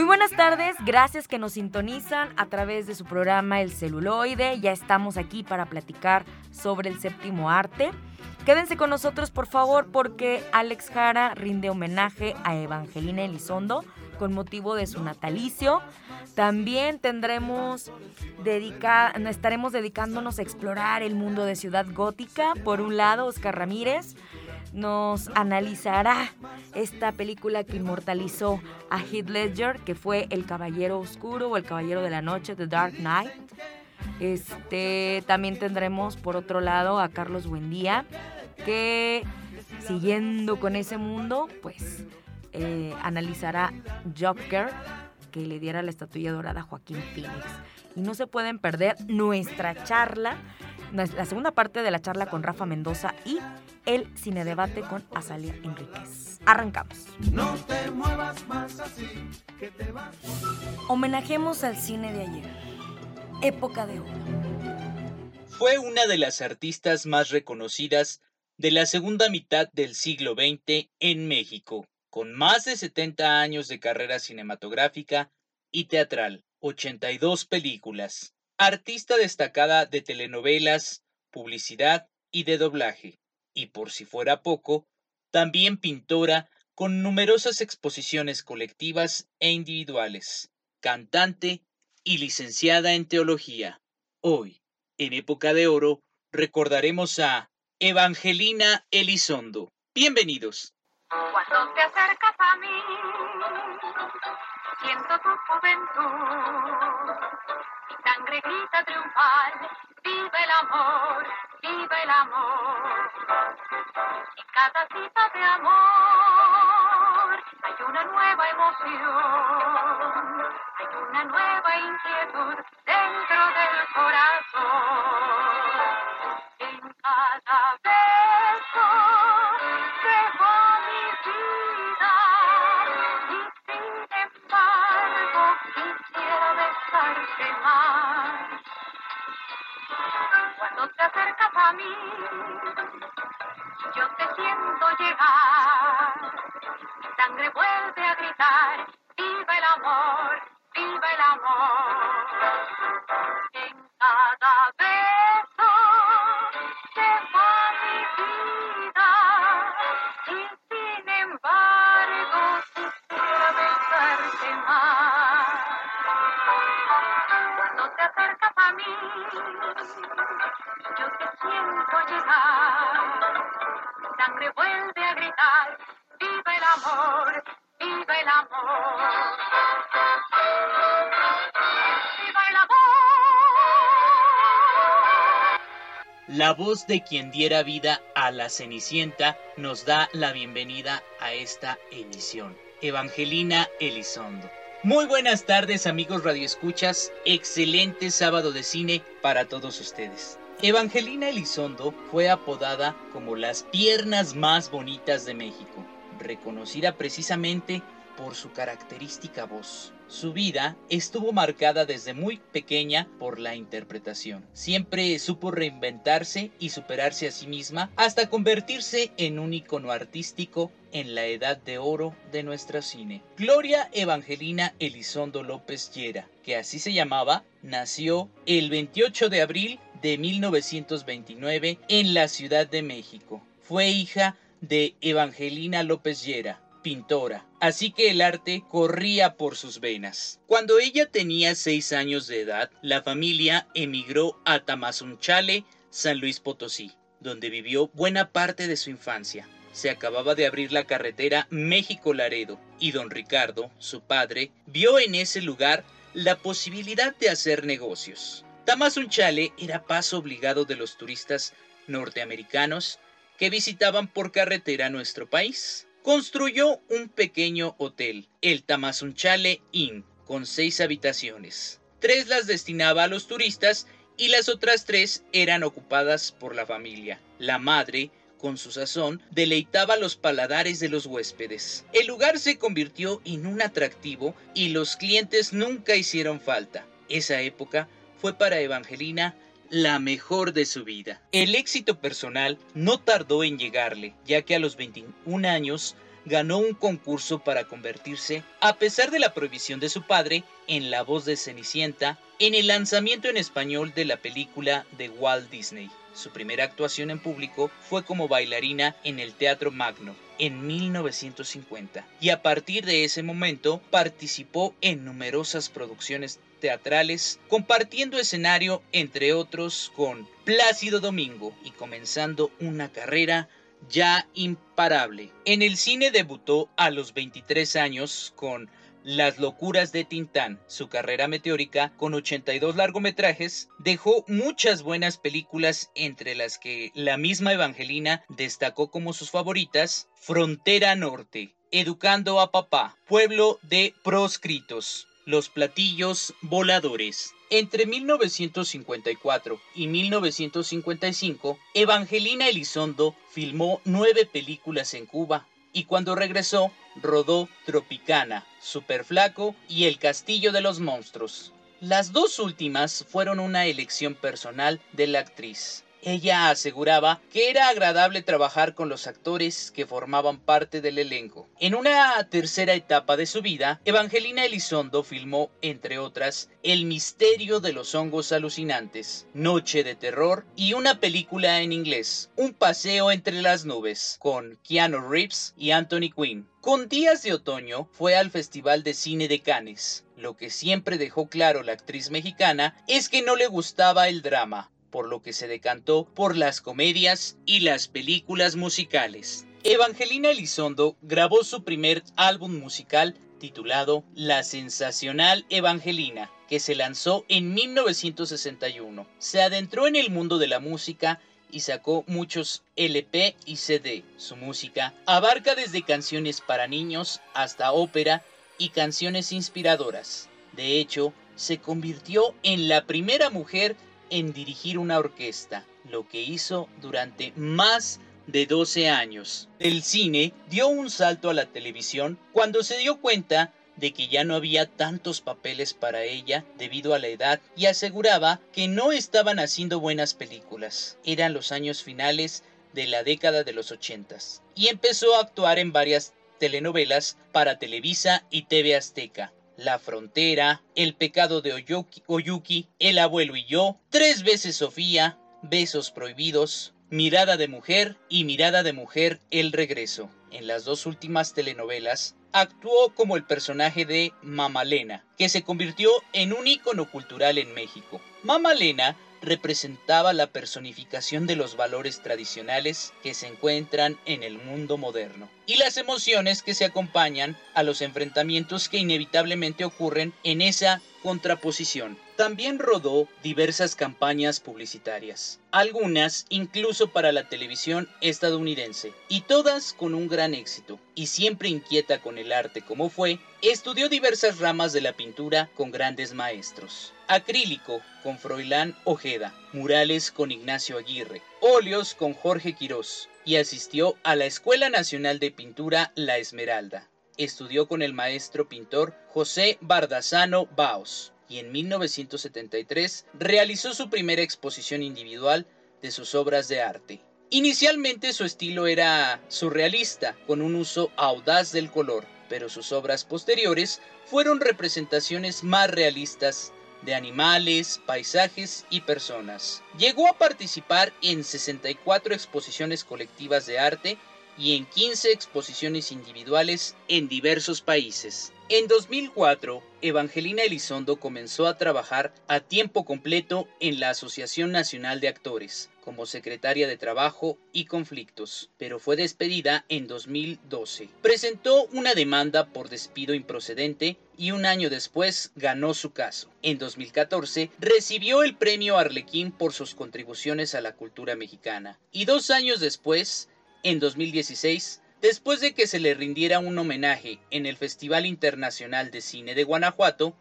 [0.00, 4.58] Muy buenas tardes, gracias que nos sintonizan a través de su programa El celuloide.
[4.58, 7.90] Ya estamos aquí para platicar sobre el séptimo arte.
[8.46, 13.84] Quédense con nosotros por favor porque Alex Jara rinde homenaje a Evangelina Elizondo
[14.18, 15.82] con motivo de su natalicio.
[16.34, 17.92] También tendremos
[18.42, 22.54] dedica estaremos dedicándonos a explorar el mundo de Ciudad Gótica.
[22.64, 24.16] Por un lado, Oscar Ramírez
[24.72, 26.30] nos analizará
[26.74, 28.60] esta película que inmortalizó
[28.90, 32.66] a Heath Ledger, que fue El Caballero Oscuro o El Caballero de la Noche, The
[32.66, 33.30] Dark Knight.
[34.20, 38.04] Este, también tendremos por otro lado a Carlos Buendía,
[38.64, 39.24] que
[39.86, 42.04] siguiendo con ese mundo, pues
[42.52, 43.72] eh, analizará
[44.18, 44.68] Joker,
[45.30, 47.44] que le diera la estatuilla dorada a Joaquín Phoenix.
[47.96, 50.36] Y no se pueden perder nuestra charla
[50.92, 53.38] la segunda parte de la charla con Rafa Mendoza y
[53.86, 56.40] el cine debate con Azalia Enríquez.
[56.46, 57.06] Arrancamos.
[57.32, 59.06] No te muevas más así,
[59.58, 60.14] que te vas.
[60.88, 62.50] Homenajemos al cine de ayer.
[63.42, 64.10] Época de oro.
[65.48, 68.20] Fue una de las artistas más reconocidas
[68.56, 73.78] de la segunda mitad del siglo XX en México, con más de 70 años de
[73.78, 75.32] carrera cinematográfica
[75.72, 83.20] y teatral, 82 películas, artista destacada de telenovelas, publicidad y de doblaje,
[83.54, 84.86] y por si fuera poco,
[85.30, 90.50] también pintora con numerosas exposiciones colectivas e individuales,
[90.80, 91.62] cantante
[92.02, 93.80] y licenciada en teología.
[94.20, 94.60] Hoy,
[94.98, 99.72] en época de oro, recordaremos a Evangelina Elizondo.
[99.94, 100.74] Bienvenidos.
[101.10, 102.84] Cuando te acercas a mí,
[104.80, 106.80] siento tu juventud
[108.04, 109.52] sangre grita triunfal,
[110.02, 111.26] vive el amor,
[111.62, 113.10] vive el amor.
[114.36, 115.72] En cada cita de amor
[117.62, 119.00] hay una nueva emoción,
[120.78, 124.70] hay una nueva inquietud dentro del corazón.
[126.58, 127.99] En cada beso
[141.00, 141.96] te acercas a mí,
[143.96, 146.14] yo te siento llegar.
[147.00, 148.86] Mi sangre vuelve a gritar,
[186.32, 191.76] La voz de quien diera vida a la Cenicienta nos da la bienvenida a esta
[191.90, 192.56] emisión.
[192.80, 194.48] Evangelina Elizondo.
[194.84, 200.38] Muy buenas tardes amigos radioescuchas, excelente sábado de cine para todos ustedes.
[200.62, 205.84] Evangelina Elizondo fue apodada como las piernas más bonitas de México,
[206.20, 207.82] reconocida precisamente
[208.16, 209.92] por su característica voz.
[210.10, 214.44] Su vida estuvo marcada desde muy pequeña por la interpretación.
[214.54, 221.14] Siempre supo reinventarse y superarse a sí misma hasta convertirse en un icono artístico en
[221.14, 223.22] la edad de oro de nuestro cine.
[223.36, 230.18] Gloria Evangelina Elizondo López Llera, que así se llamaba, nació el 28 de abril de
[230.18, 233.42] 1929 en la Ciudad de México.
[233.62, 240.40] Fue hija de Evangelina López Llera, pintora, así que el arte corría por sus venas.
[240.46, 246.92] Cuando ella tenía seis años de edad, la familia emigró a Tamazunchale, San Luis Potosí,
[247.20, 249.48] donde vivió buena parte de su infancia.
[249.72, 255.40] Se acababa de abrir la carretera México-Laredo y don Ricardo, su padre, vio en ese
[255.42, 255.84] lugar
[256.14, 258.44] la posibilidad de hacer negocios.
[258.64, 261.54] Tamazunchale era paso obligado de los turistas
[261.86, 262.98] norteamericanos
[263.38, 265.86] que visitaban por carretera nuestro país.
[266.02, 271.80] Construyó un pequeño hotel, el Tamazunchale Inn, con seis habitaciones.
[271.98, 273.86] Tres las destinaba a los turistas
[274.16, 277.20] y las otras tres eran ocupadas por la familia.
[277.38, 281.84] La madre, con su sazón, deleitaba los paladares de los huéspedes.
[281.92, 286.86] El lugar se convirtió en un atractivo y los clientes nunca hicieron falta.
[287.08, 287.88] Esa época
[288.18, 289.36] fue para Evangelina
[289.70, 291.20] la mejor de su vida.
[291.32, 296.74] El éxito personal no tardó en llegarle, ya que a los 21 años ganó un
[296.74, 301.36] concurso para convertirse, a pesar de la prohibición de su padre, en la voz de
[301.36, 305.90] Cenicienta en el lanzamiento en español de la película de Walt Disney.
[306.14, 312.30] Su primera actuación en público fue como bailarina en el Teatro Magno en 1950 y
[312.30, 320.28] a partir de ese momento participó en numerosas producciones teatrales, compartiendo escenario entre otros con
[320.44, 323.48] Plácido Domingo y comenzando una carrera
[323.88, 325.32] ya imparable.
[325.44, 328.70] En el cine debutó a los 23 años con
[329.02, 336.34] las locuras de Tintán, su carrera meteórica con 82 largometrajes, dejó muchas buenas películas entre
[336.34, 343.58] las que la misma Evangelina destacó como sus favoritas Frontera Norte, Educando a Papá, Pueblo
[343.62, 347.34] de Proscritos, Los Platillos Voladores.
[347.50, 357.48] Entre 1954 y 1955, Evangelina Elizondo filmó nueve películas en Cuba, y cuando regresó rodó
[357.66, 361.52] Tropicana, Superflaco y El Castillo de los Monstruos.
[361.80, 365.84] Las dos últimas fueron una elección personal de la actriz.
[366.02, 371.46] Ella aseguraba que era agradable trabajar con los actores que formaban parte del elenco.
[371.58, 377.74] En una tercera etapa de su vida, Evangelina Elizondo filmó, entre otras, El misterio de
[377.74, 383.66] los hongos alucinantes, Noche de terror y una película en inglés, Un paseo entre las
[383.66, 386.48] nubes, con Keanu Reeves y Anthony Quinn.
[386.62, 390.04] Con días de otoño fue al Festival de Cine de Cannes.
[390.16, 394.70] Lo que siempre dejó claro la actriz mexicana es que no le gustaba el drama,
[394.90, 399.46] por lo que se decantó por las comedias y las películas musicales.
[399.62, 407.54] Evangelina Elizondo grabó su primer álbum musical titulado La Sensacional Evangelina, que se lanzó en
[407.54, 409.06] 1961.
[409.18, 411.20] Se adentró en el mundo de la música
[411.50, 414.04] y sacó muchos LP y CD.
[414.16, 418.22] Su música abarca desde canciones para niños hasta ópera
[418.58, 420.28] y canciones inspiradoras.
[420.52, 423.76] De hecho, se convirtió en la primera mujer
[424.10, 429.48] en dirigir una orquesta, lo que hizo durante más de 12 años.
[429.58, 434.24] El cine dio un salto a la televisión cuando se dio cuenta de que ya
[434.24, 439.38] no había tantos papeles para ella debido a la edad y aseguraba que no estaban
[439.38, 440.98] haciendo buenas películas.
[441.04, 445.72] Eran los años finales de la década de los ochentas y empezó a actuar en
[445.72, 449.32] varias telenovelas para Televisa y TV Azteca.
[449.60, 451.52] La Frontera, El pecado de
[452.06, 458.62] Oyuki, El abuelo y yo, Tres veces Sofía, Besos prohibidos, Mirada de mujer y Mirada
[458.62, 460.08] de mujer, El regreso.
[460.30, 466.32] En las dos últimas telenovelas actuó como el personaje de Mamalena, que se convirtió en
[466.32, 468.00] un ícono cultural en México.
[468.22, 475.28] Mamalena representaba la personificación de los valores tradicionales que se encuentran en el mundo moderno
[475.46, 481.98] y las emociones que se acompañan a los enfrentamientos que inevitablemente ocurren en esa contraposición.
[482.16, 490.06] También rodó diversas campañas publicitarias, algunas incluso para la televisión estadounidense, y todas con un
[490.06, 490.78] gran éxito.
[490.94, 495.70] Y siempre inquieta con el arte como fue, estudió diversas ramas de la pintura con
[495.70, 496.92] grandes maestros.
[497.10, 504.16] Acrílico con Froilán Ojeda, murales con Ignacio Aguirre, óleos con Jorge Quirós, y asistió a
[504.16, 506.88] la Escuela Nacional de Pintura La Esmeralda
[507.24, 514.82] estudió con el maestro pintor José Bardazano Baos y en 1973 realizó su primera exposición
[514.82, 515.46] individual
[515.82, 517.00] de sus obras de arte.
[517.28, 523.80] Inicialmente su estilo era surrealista, con un uso audaz del color, pero sus obras posteriores
[524.06, 529.62] fueron representaciones más realistas de animales, paisajes y personas.
[529.76, 533.98] Llegó a participar en 64 exposiciones colectivas de arte
[534.38, 538.32] y en 15 exposiciones individuales en diversos países.
[538.48, 545.08] En 2004, Evangelina Elizondo comenzó a trabajar a tiempo completo en la Asociación Nacional de
[545.08, 550.88] Actores, como secretaria de Trabajo y Conflictos, pero fue despedida en 2012.
[551.02, 556.30] Presentó una demanda por despido improcedente y un año después ganó su caso.
[556.42, 562.30] En 2014 recibió el premio Arlequín por sus contribuciones a la cultura mexicana y dos
[562.30, 563.28] años después
[563.64, 569.00] en 2016 después de que se le rindiera un homenaje en el Festival Internacional de
[569.00, 570.14] Cine de Guanajuato,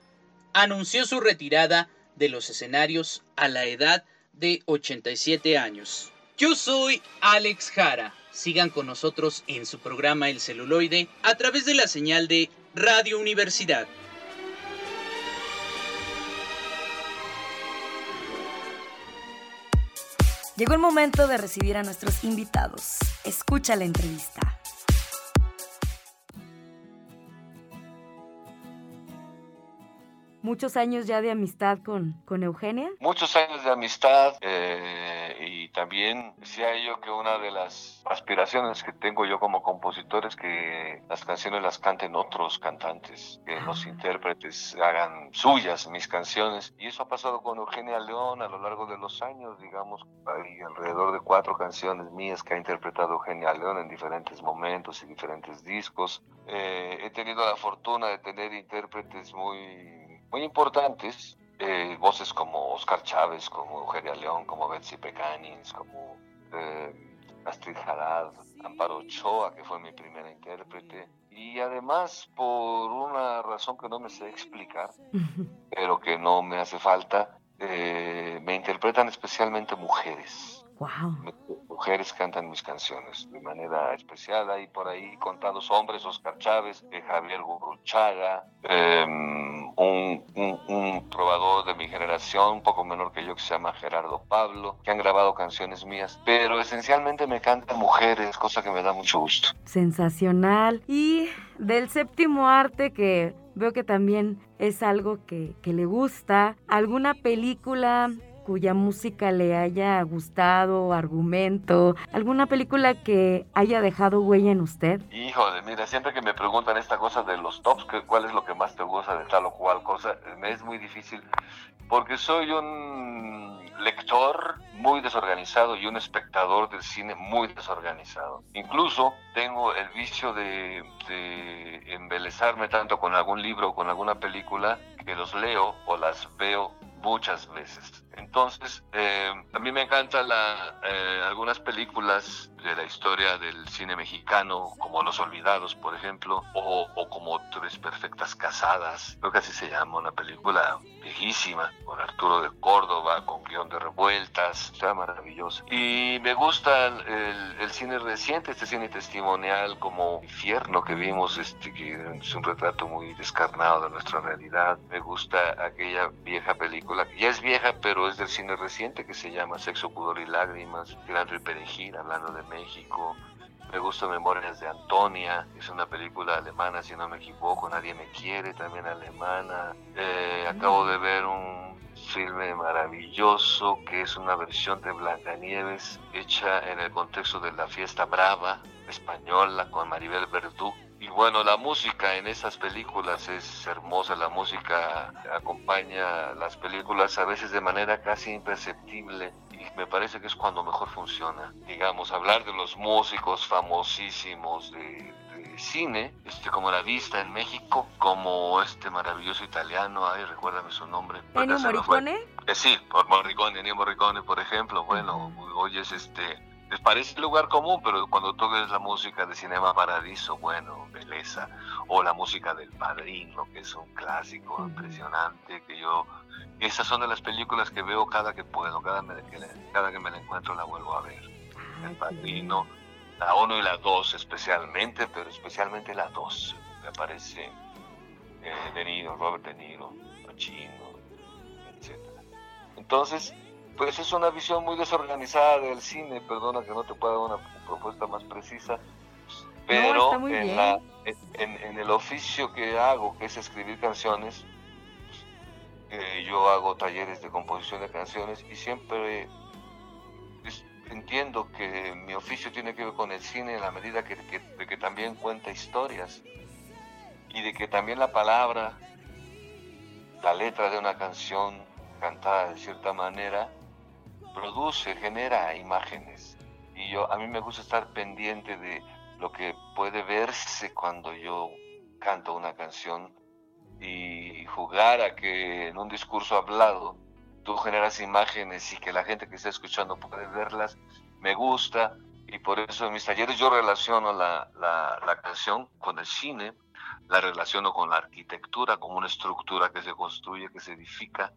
[0.52, 4.19] anunció su retirada de los escenarios a la edad de
[4.66, 6.12] 87 años.
[6.38, 8.14] Yo soy Alex Jara.
[8.32, 13.20] Sigan con nosotros en su programa El celuloide a través de la señal de Radio
[13.20, 13.88] Universidad.
[20.56, 22.98] Llegó el momento de recibir a nuestros invitados.
[23.24, 24.59] Escucha la entrevista.
[30.42, 32.90] Muchos años ya de amistad con, con Eugenia.
[33.00, 38.94] Muchos años de amistad eh, y también decía yo que una de las aspiraciones que
[38.94, 43.90] tengo yo como compositor es que las canciones las canten otros cantantes, que los ah.
[43.90, 46.74] intérpretes hagan suyas mis canciones.
[46.78, 50.60] Y eso ha pasado con Eugenia León a lo largo de los años, digamos, hay
[50.62, 55.64] alrededor de cuatro canciones mías que ha interpretado Eugenia León en diferentes momentos y diferentes
[55.64, 56.24] discos.
[56.48, 63.04] Eh, he tenido la fortuna de tener intérpretes muy muy importantes, eh, voces como Oscar
[63.04, 66.18] Chávez, como Eugenia León, como Betsy Pecanins, como
[66.54, 68.34] eh, Astrid Haddad,
[68.64, 71.10] Amparo Ochoa, que fue mi primera intérprete.
[71.32, 74.92] Y además, por una razón que no me sé explicar,
[75.70, 80.59] pero que no me hace falta, eh, me interpretan especialmente mujeres.
[81.68, 84.50] Mujeres cantan mis canciones de manera especial.
[84.50, 90.24] Hay por ahí contados hombres, Oscar Chávez, eh, Javier Gurruchaga, em, un,
[90.68, 94.78] un, trovador de mi generación, un poco menor que yo, que se llama Gerardo Pablo,
[94.84, 99.20] que han grabado canciones mías, pero esencialmente me cantan mujeres, cosa que me da mucho
[99.20, 99.50] gusto.
[99.66, 100.82] Sensacional.
[100.88, 107.14] Y del séptimo arte que veo que también es algo que, que le gusta, ¿alguna
[107.14, 108.10] película
[108.40, 115.02] cuya música le haya gustado, argumento, alguna película que haya dejado huella en usted?
[115.12, 118.54] Híjole, mira, siempre que me preguntan esta cosa de los tops, cuál es lo que
[118.54, 121.22] más te gusta de tal o cual cosa, me es muy difícil
[121.90, 128.44] porque soy un lector muy desorganizado y un espectador del cine muy desorganizado.
[128.54, 134.78] Incluso tengo el vicio de, de embelezarme tanto con algún libro o con alguna película
[135.04, 138.04] que los leo o las veo muchas veces.
[138.14, 140.28] Entonces, eh, a mí me encantan
[140.84, 147.08] eh, algunas películas de la historia del cine mexicano, como Los Olvidados, por ejemplo, o,
[147.10, 152.50] como Tres Perfectas Casadas, creo que así se llama, una película viejísima, con Arturo de
[152.60, 155.64] Córdoba, con guion de revueltas, está maravilloso.
[155.72, 162.18] Y me gusta el, cine reciente, este cine testimonial como Infierno que vimos, este, que
[162.22, 164.78] es un retrato muy descarnado de nuestra realidad.
[164.90, 169.14] Me gusta aquella vieja película, que ya es vieja, pero es del cine reciente, que
[169.14, 173.16] se llama Sexo, Pudor y Lágrimas, Gran y Perejil, hablando de México.
[173.72, 178.10] Me gusta Memorias de Antonia, es una película alemana, si no me equivoco, Nadie me
[178.12, 179.76] quiere, también alemana.
[179.96, 186.80] Eh, acabo de ver un filme maravilloso que es una versión de Blancanieves hecha en
[186.80, 190.74] el contexto de la fiesta brava española con Maribel Verdú.
[191.00, 197.26] Y bueno, la música en esas películas es hermosa, la música acompaña las películas a
[197.26, 199.32] veces de manera casi imperceptible
[199.76, 201.54] me parece que es cuando mejor funciona.
[201.68, 205.14] Digamos, hablar de los músicos famosísimos de,
[205.60, 211.22] cine, este, como La Vista en México, como este maravilloso italiano, ay, recuérdame su nombre.
[211.36, 212.18] ¿Ennio Morricone?
[212.48, 216.49] Eh, sí, por Morricone, Ennio Morricone, por ejemplo, bueno, oyes este...
[216.70, 221.50] Les parece lugar común, pero cuando tú ves la música de Cinema Paradiso, bueno, belleza.
[221.88, 226.06] O la música del Padrino, que es un clásico impresionante, que yo
[226.60, 229.40] esas son de las películas que veo cada que puedo, cada, que,
[229.74, 231.24] cada que me la encuentro la vuelvo a ver.
[231.84, 232.68] El Padrino,
[233.18, 236.56] la 1 y la 2 especialmente, pero especialmente la 2.
[236.84, 237.50] Me parece
[238.44, 239.94] eh, De Niro, Robert De Niro,
[240.26, 240.92] Pacino,
[241.74, 241.98] etc.
[242.76, 243.34] Entonces,
[243.80, 247.64] pues es una visión muy desorganizada del cine, perdona que no te pueda dar una
[247.66, 248.78] propuesta más precisa,
[249.66, 251.08] pero en,
[251.38, 254.44] en el oficio que hago, que es escribir canciones,
[255.92, 259.30] eh, yo hago talleres de composición de canciones y siempre
[260.90, 264.68] entiendo que mi oficio tiene que ver con el cine en la medida que, de
[264.68, 266.22] que también cuenta historias
[267.30, 268.78] y de que también la palabra,
[270.22, 271.64] la letra de una canción
[272.02, 273.50] cantada de cierta manera,
[274.34, 276.38] produce, genera imágenes.
[276.76, 278.82] Y yo, a mí me gusta estar pendiente de
[279.20, 281.50] lo que puede verse cuando yo
[282.00, 283.14] canto una canción
[283.82, 286.96] y jugar a que en un discurso hablado
[287.44, 290.78] tú generas imágenes y que la gente que está escuchando puede verlas,
[291.20, 295.98] me gusta y por eso en mis talleres yo relaciono la, la, la canción con
[296.00, 296.54] el cine,
[297.08, 301.34] la relaciono con la arquitectura como una estructura que se construye, que se edifica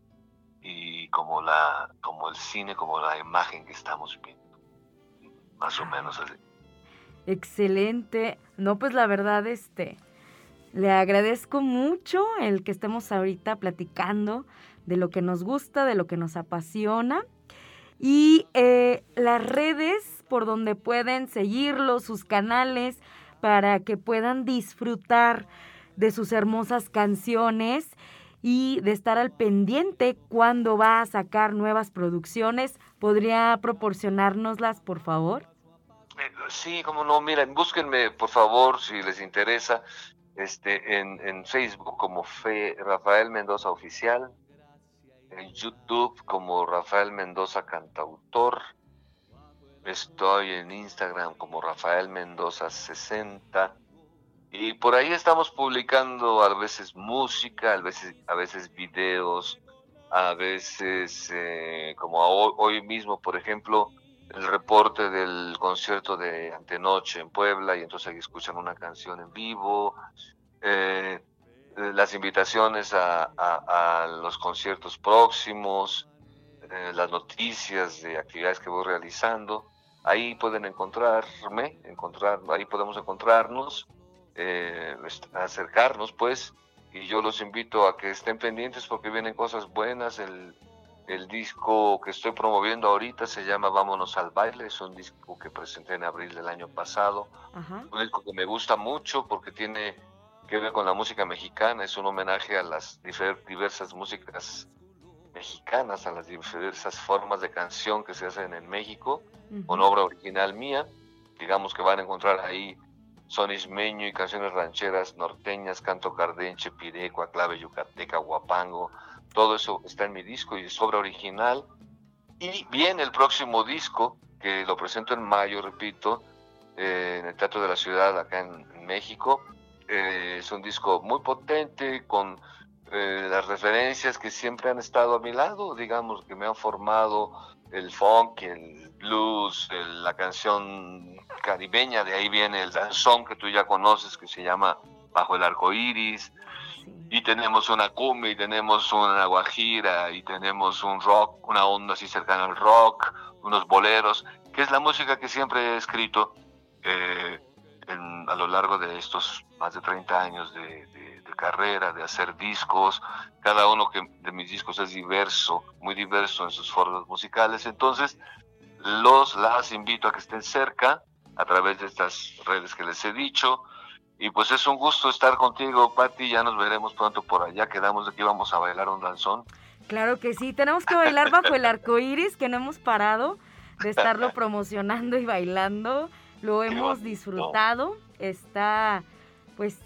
[0.63, 4.43] y como la como el cine, como la imagen que estamos viendo.
[5.59, 6.35] Más o menos así.
[7.27, 8.39] Excelente.
[8.57, 9.97] No, pues la verdad, este,
[10.73, 14.45] le agradezco mucho el que estemos ahorita platicando
[14.87, 17.25] de lo que nos gusta, de lo que nos apasiona.
[17.99, 23.01] Y eh, las redes por donde pueden seguirlo, sus canales,
[23.41, 25.47] para que puedan disfrutar
[25.97, 27.91] de sus hermosas canciones
[28.43, 32.79] y de estar al pendiente cuando va a sacar nuevas producciones.
[32.99, 35.47] ¿Podría proporcionárnoslas, por favor?
[36.19, 39.83] Eh, sí, como no, miren, búsquenme, por favor, si les interesa,
[40.37, 44.31] este, en, en Facebook como Fe, Rafael Mendoza Oficial,
[45.31, 48.61] en YouTube como Rafael Mendoza Cantautor,
[49.85, 53.75] estoy en Instagram como Rafael Mendoza 60
[54.53, 59.59] y por ahí estamos publicando a veces música, a veces, a veces videos,
[60.11, 63.89] a veces eh, como hoy, mismo, por ejemplo,
[64.29, 69.33] el reporte del concierto de Antenoche en Puebla y entonces ahí escuchan una canción en
[69.33, 69.95] vivo,
[70.61, 71.25] eh,
[71.75, 76.07] las invitaciones a, los conciertos próximos,
[76.71, 79.71] eh, las noticias de actividades que voy realizando.
[80.05, 83.89] Ahí pueden encontrarme, encontrar, ahí podemos encontrarnos,
[84.35, 84.97] eh,
[85.35, 86.55] acercarnos pues,
[86.93, 90.19] y yo los invito a que estén pendientes porque vienen cosas buenas.
[90.19, 90.55] El,
[91.07, 95.51] el disco que estoy promoviendo ahorita se llama Vámonos al baile, es un disco que
[95.51, 97.85] presenté en abril del año pasado, Ajá.
[97.91, 99.97] un disco que me gusta mucho porque tiene
[100.49, 103.01] que ver con la música mexicana, es un homenaje a las
[103.47, 104.69] diversas músicas
[105.35, 109.67] mexicanas, a las diversas formas de canción que se hacen en México, Ujú.
[109.67, 110.87] con obra original mía,
[111.39, 112.77] digamos que van a encontrar ahí
[113.33, 118.91] son ismeño y canciones rancheras norteñas, canto cardenche, pirecua, clave yucateca, guapango,
[119.33, 121.65] todo eso está en mi disco y es obra original.
[122.39, 126.23] Y viene el próximo disco, que lo presento en mayo, repito,
[126.77, 129.43] eh, en el Teatro de la Ciudad, acá en, en México.
[129.89, 132.39] Eh, es un disco muy potente, con
[132.91, 137.33] eh, las referencias que siempre han estado a mi lado, digamos, que me han formado
[137.73, 143.49] el funk, el blues, el- la canción caribeña, de ahí viene el danzón que tú
[143.49, 144.79] ya conoces, que se llama
[145.13, 146.33] Bajo el Arco Iris,
[147.11, 152.07] y tenemos una cumbia, y tenemos una guajira, y tenemos un rock, una onda así
[152.09, 156.35] cercana al rock, unos boleros, que es la música que siempre he escrito
[156.85, 157.39] eh,
[157.87, 162.03] en- a lo largo de estos más de 30 años de, de- de carrera, de
[162.03, 163.03] hacer discos.
[163.41, 167.67] Cada uno que, de mis discos es diverso, muy diverso en sus formas musicales.
[167.67, 168.19] Entonces,
[168.85, 171.03] los las invito a que estén cerca
[171.37, 173.63] a través de estas redes que les he dicho.
[174.19, 176.29] Y pues es un gusto estar contigo, Patti.
[176.29, 177.69] Ya nos veremos pronto por allá.
[177.69, 179.45] Quedamos de que íbamos a bailar un danzón.
[179.89, 183.39] Claro que sí, tenemos que bailar bajo el arco iris, que no hemos parado
[183.81, 186.09] de estarlo promocionando y bailando.
[186.41, 187.97] Lo hemos disfrutado.
[188.19, 189.03] Está,
[189.57, 189.79] pues,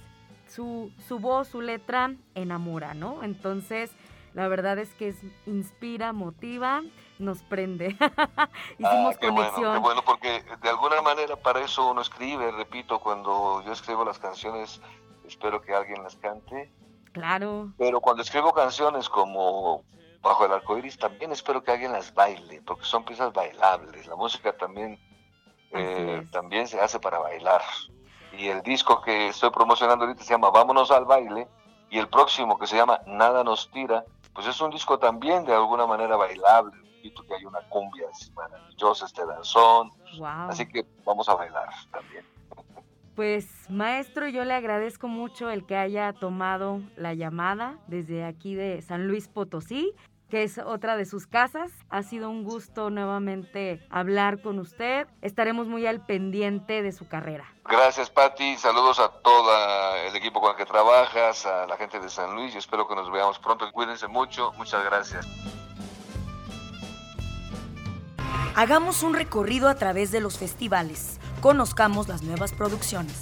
[0.48, 3.22] su, su voz, su letra enamora, ¿no?
[3.22, 3.90] Entonces,
[4.34, 6.82] la verdad es que es, inspira, motiva,
[7.18, 7.88] nos prende.
[8.78, 9.54] Hicimos Ah, qué conexión.
[9.62, 14.04] Bueno, qué bueno, porque de alguna manera para eso uno escribe, repito, cuando yo escribo
[14.04, 14.80] las canciones,
[15.26, 16.72] espero que alguien las cante,
[17.12, 19.82] Claro, pero cuando escribo canciones como
[20.26, 24.08] Bajo el arco iris, también espero que alguien las baile, porque son piezas bailables.
[24.08, 24.98] La música también,
[25.70, 27.62] eh, también se hace para bailar.
[28.38, 31.48] Y el disco que estoy promocionando ahorita se llama Vámonos al baile,
[31.90, 35.54] y el próximo que se llama Nada nos tira, pues es un disco también de
[35.54, 36.86] alguna manera bailable.
[37.28, 40.48] Que hay una cumbia así maravillosa, este danzón, wow.
[40.48, 42.26] así que vamos a bailar también.
[43.14, 48.82] Pues maestro, yo le agradezco mucho el que haya tomado la llamada desde aquí de
[48.82, 49.94] San Luis Potosí,
[50.30, 51.70] que es otra de sus casas.
[51.90, 55.06] Ha sido un gusto nuevamente hablar con usted.
[55.22, 57.44] Estaremos muy al pendiente de su carrera.
[57.64, 58.56] Gracias, Patti.
[58.56, 59.50] Saludos a todo
[60.08, 62.94] el equipo con el que trabajas, a la gente de San Luis y espero que
[62.94, 63.70] nos veamos pronto.
[63.72, 64.52] Cuídense mucho.
[64.56, 65.26] Muchas gracias.
[68.54, 71.20] Hagamos un recorrido a través de los festivales.
[71.42, 73.20] Conozcamos las nuevas producciones.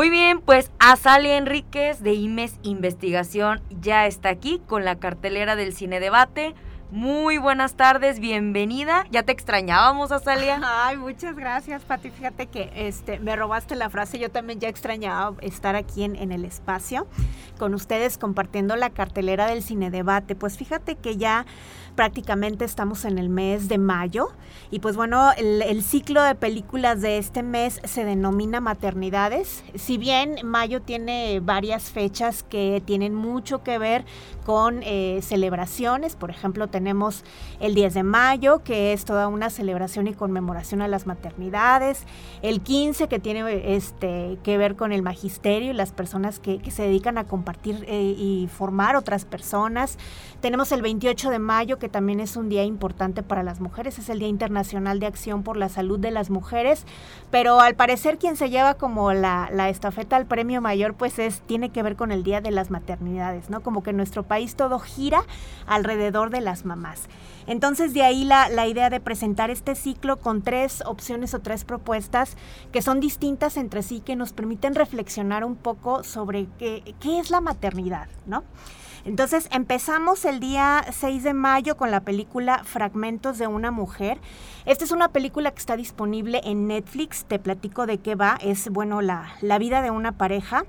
[0.00, 5.74] Muy bien, pues Azalia Enríquez de IMES Investigación ya está aquí con la cartelera del
[5.74, 6.54] Cine Debate.
[6.92, 9.06] Muy buenas tardes, bienvenida.
[9.12, 10.60] Ya te extrañábamos, Azalia.
[10.64, 12.10] Ay, muchas gracias, Pati.
[12.10, 14.18] Fíjate que este, me robaste la frase.
[14.18, 17.06] Yo también ya extrañaba estar aquí en, el espacio
[17.58, 20.34] con ustedes compartiendo la cartelera del Cine Debate.
[20.34, 21.46] Pues fíjate que ya
[21.94, 24.30] prácticamente estamos en el mes de mayo
[24.70, 29.64] y pues bueno, el, ciclo de películas de este mes se denomina maternidades.
[29.74, 34.04] Si bien mayo tiene varias fechas que tienen mucho que ver
[34.44, 37.24] con eh, celebraciones, por ejemplo tenemos
[37.60, 42.04] el 10 de mayo que es toda una celebración y conmemoración a las maternidades,
[42.40, 46.84] el 15 que tiene este, que ver con el magisterio y las personas que, se
[46.84, 49.98] dedican a compartir eh, y formar otras personas,
[50.40, 54.08] tenemos el 28 de mayo que también es un día importante para las mujeres, es
[54.08, 56.86] el Día Internacional de Acción por la Salud de las Mujeres,
[57.30, 61.70] pero al parecer quien se lleva como la, estafeta al premio mayor, pues es, tiene
[61.70, 63.60] que ver con el Día de las Maternidades, ¿no?
[63.62, 65.24] Como que en nuestro país todo gira
[65.66, 67.08] alrededor de las mamás.
[67.46, 72.36] Entonces de ahí la, idea de presentar este ciclo con tres opciones o tres propuestas
[72.72, 77.30] que son distintas entre sí, que nos permiten reflexionar un poco sobre qué, qué es
[77.30, 78.44] la maternidad, ¿no?
[79.04, 84.18] Entonces empezamos el día 6 de mayo con la película Fragmentos de una mujer.
[84.66, 88.68] Esta es una película que está disponible en Netflix, te platico de qué va, es
[88.68, 90.64] bueno la, vida de una pareja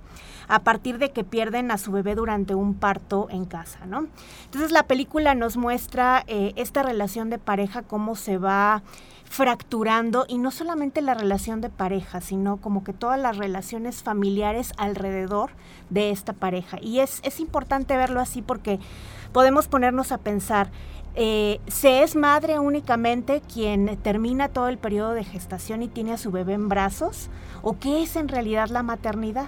[0.48, 4.08] a partir de que pierden a su bebé durante un parto en casa, ¿no?
[4.46, 8.84] Entonces la película nos muestra eh, esta relación de pareja, cómo se va
[9.32, 14.74] fracturando y no solamente la relación de pareja, sino como que todas las relaciones familiares
[14.76, 15.52] alrededor
[15.90, 16.80] de esta pareja.
[16.82, 18.78] Y es, es importante verlo así porque
[19.32, 20.70] podemos ponernos a pensar,
[21.16, 26.18] eh, ¿se es madre únicamente quien termina todo el periodo de gestación y tiene a
[26.18, 27.30] su bebé en brazos?
[27.62, 29.48] ¿O qué es en realidad la maternidad?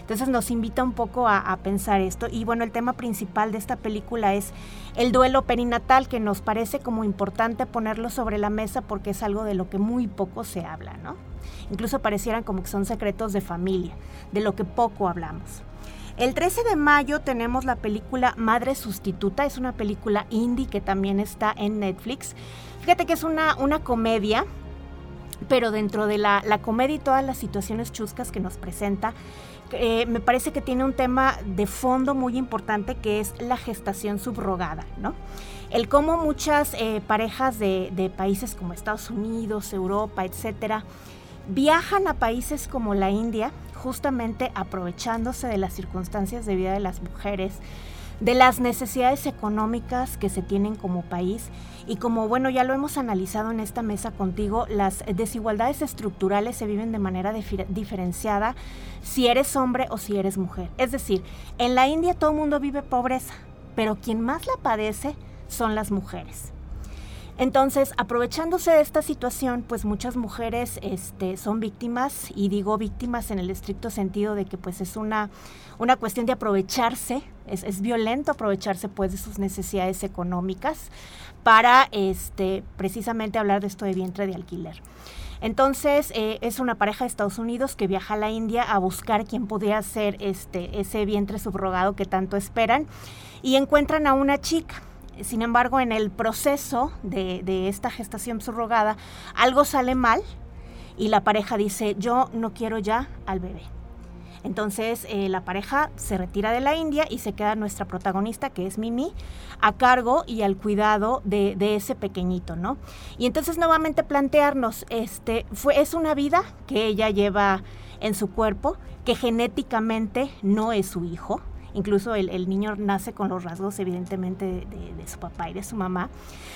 [0.00, 2.26] Entonces nos invita un poco a, pensar esto.
[2.30, 4.52] Y bueno, el tema principal de esta película es
[4.96, 9.44] el duelo perinatal, que nos parece como importante ponerlo sobre la mesa porque es algo
[9.44, 11.16] de lo que muy poco se habla, ¿no?
[11.70, 13.94] Incluso parecieran como que son secretos de familia,
[14.32, 15.62] de lo que poco hablamos.
[16.16, 21.18] El 13 de mayo tenemos la película Madre Sustituta, es una película indie que también
[21.18, 22.36] está en Netflix.
[22.82, 24.44] Fíjate que es una, una comedia
[25.48, 29.14] pero dentro de la, comedia y todas las situaciones chuscas que nos presenta,
[29.72, 34.18] eh, me parece que tiene un tema de fondo muy importante que es la gestación
[34.18, 35.14] subrogada, ¿no?
[35.70, 40.84] El cómo muchas eh, parejas de, de, países como Estados Unidos, Europa, etcétera,
[41.48, 47.02] viajan a países como la India, justamente aprovechándose de las circunstancias de vida de las
[47.02, 47.54] mujeres,
[48.20, 51.50] de las necesidades económicas que se tienen como país
[51.86, 56.66] y como bueno ya lo hemos analizado en esta mesa contigo, las desigualdades estructurales se
[56.66, 58.54] viven de manera diferenciada
[59.02, 60.70] si eres hombre o si eres mujer.
[60.78, 61.22] Es decir,
[61.58, 63.34] en la India todo el mundo vive pobreza,
[63.76, 65.14] pero quien más la padece
[65.48, 66.53] son las mujeres.
[67.36, 73.40] Entonces, aprovechándose de esta situación, pues muchas mujeres este, son víctimas, y digo víctimas en
[73.40, 75.30] el estricto sentido de que pues es una,
[75.78, 80.90] una cuestión de aprovecharse, es, es violento aprovecharse pues de sus necesidades económicas
[81.42, 84.80] para este, precisamente hablar de esto de vientre de alquiler.
[85.40, 89.24] Entonces, eh, es una pareja de Estados Unidos que viaja a la India a buscar
[89.24, 92.86] quién podría ser este, ese vientre subrogado que tanto esperan
[93.42, 94.76] y encuentran a una chica
[95.22, 98.96] sin embargo, en el proceso de, esta gestación subrogada,
[99.34, 100.22] algo sale mal
[100.96, 103.62] y la pareja dice, yo no quiero ya al bebé.
[104.42, 108.66] Entonces eh, la pareja se retira de la India y se queda nuestra protagonista, que
[108.66, 109.14] es Mimi,
[109.60, 112.76] a cargo y al cuidado de, ese pequeñito, ¿no?
[113.16, 117.62] Y entonces nuevamente plantearnos, este, fue, es una vida que ella lleva
[118.00, 121.40] en su cuerpo, que genéticamente no es su hijo,
[121.74, 126.08] Incluso el, niño nace con los rasgos evidentemente de, su papá y de su mamá.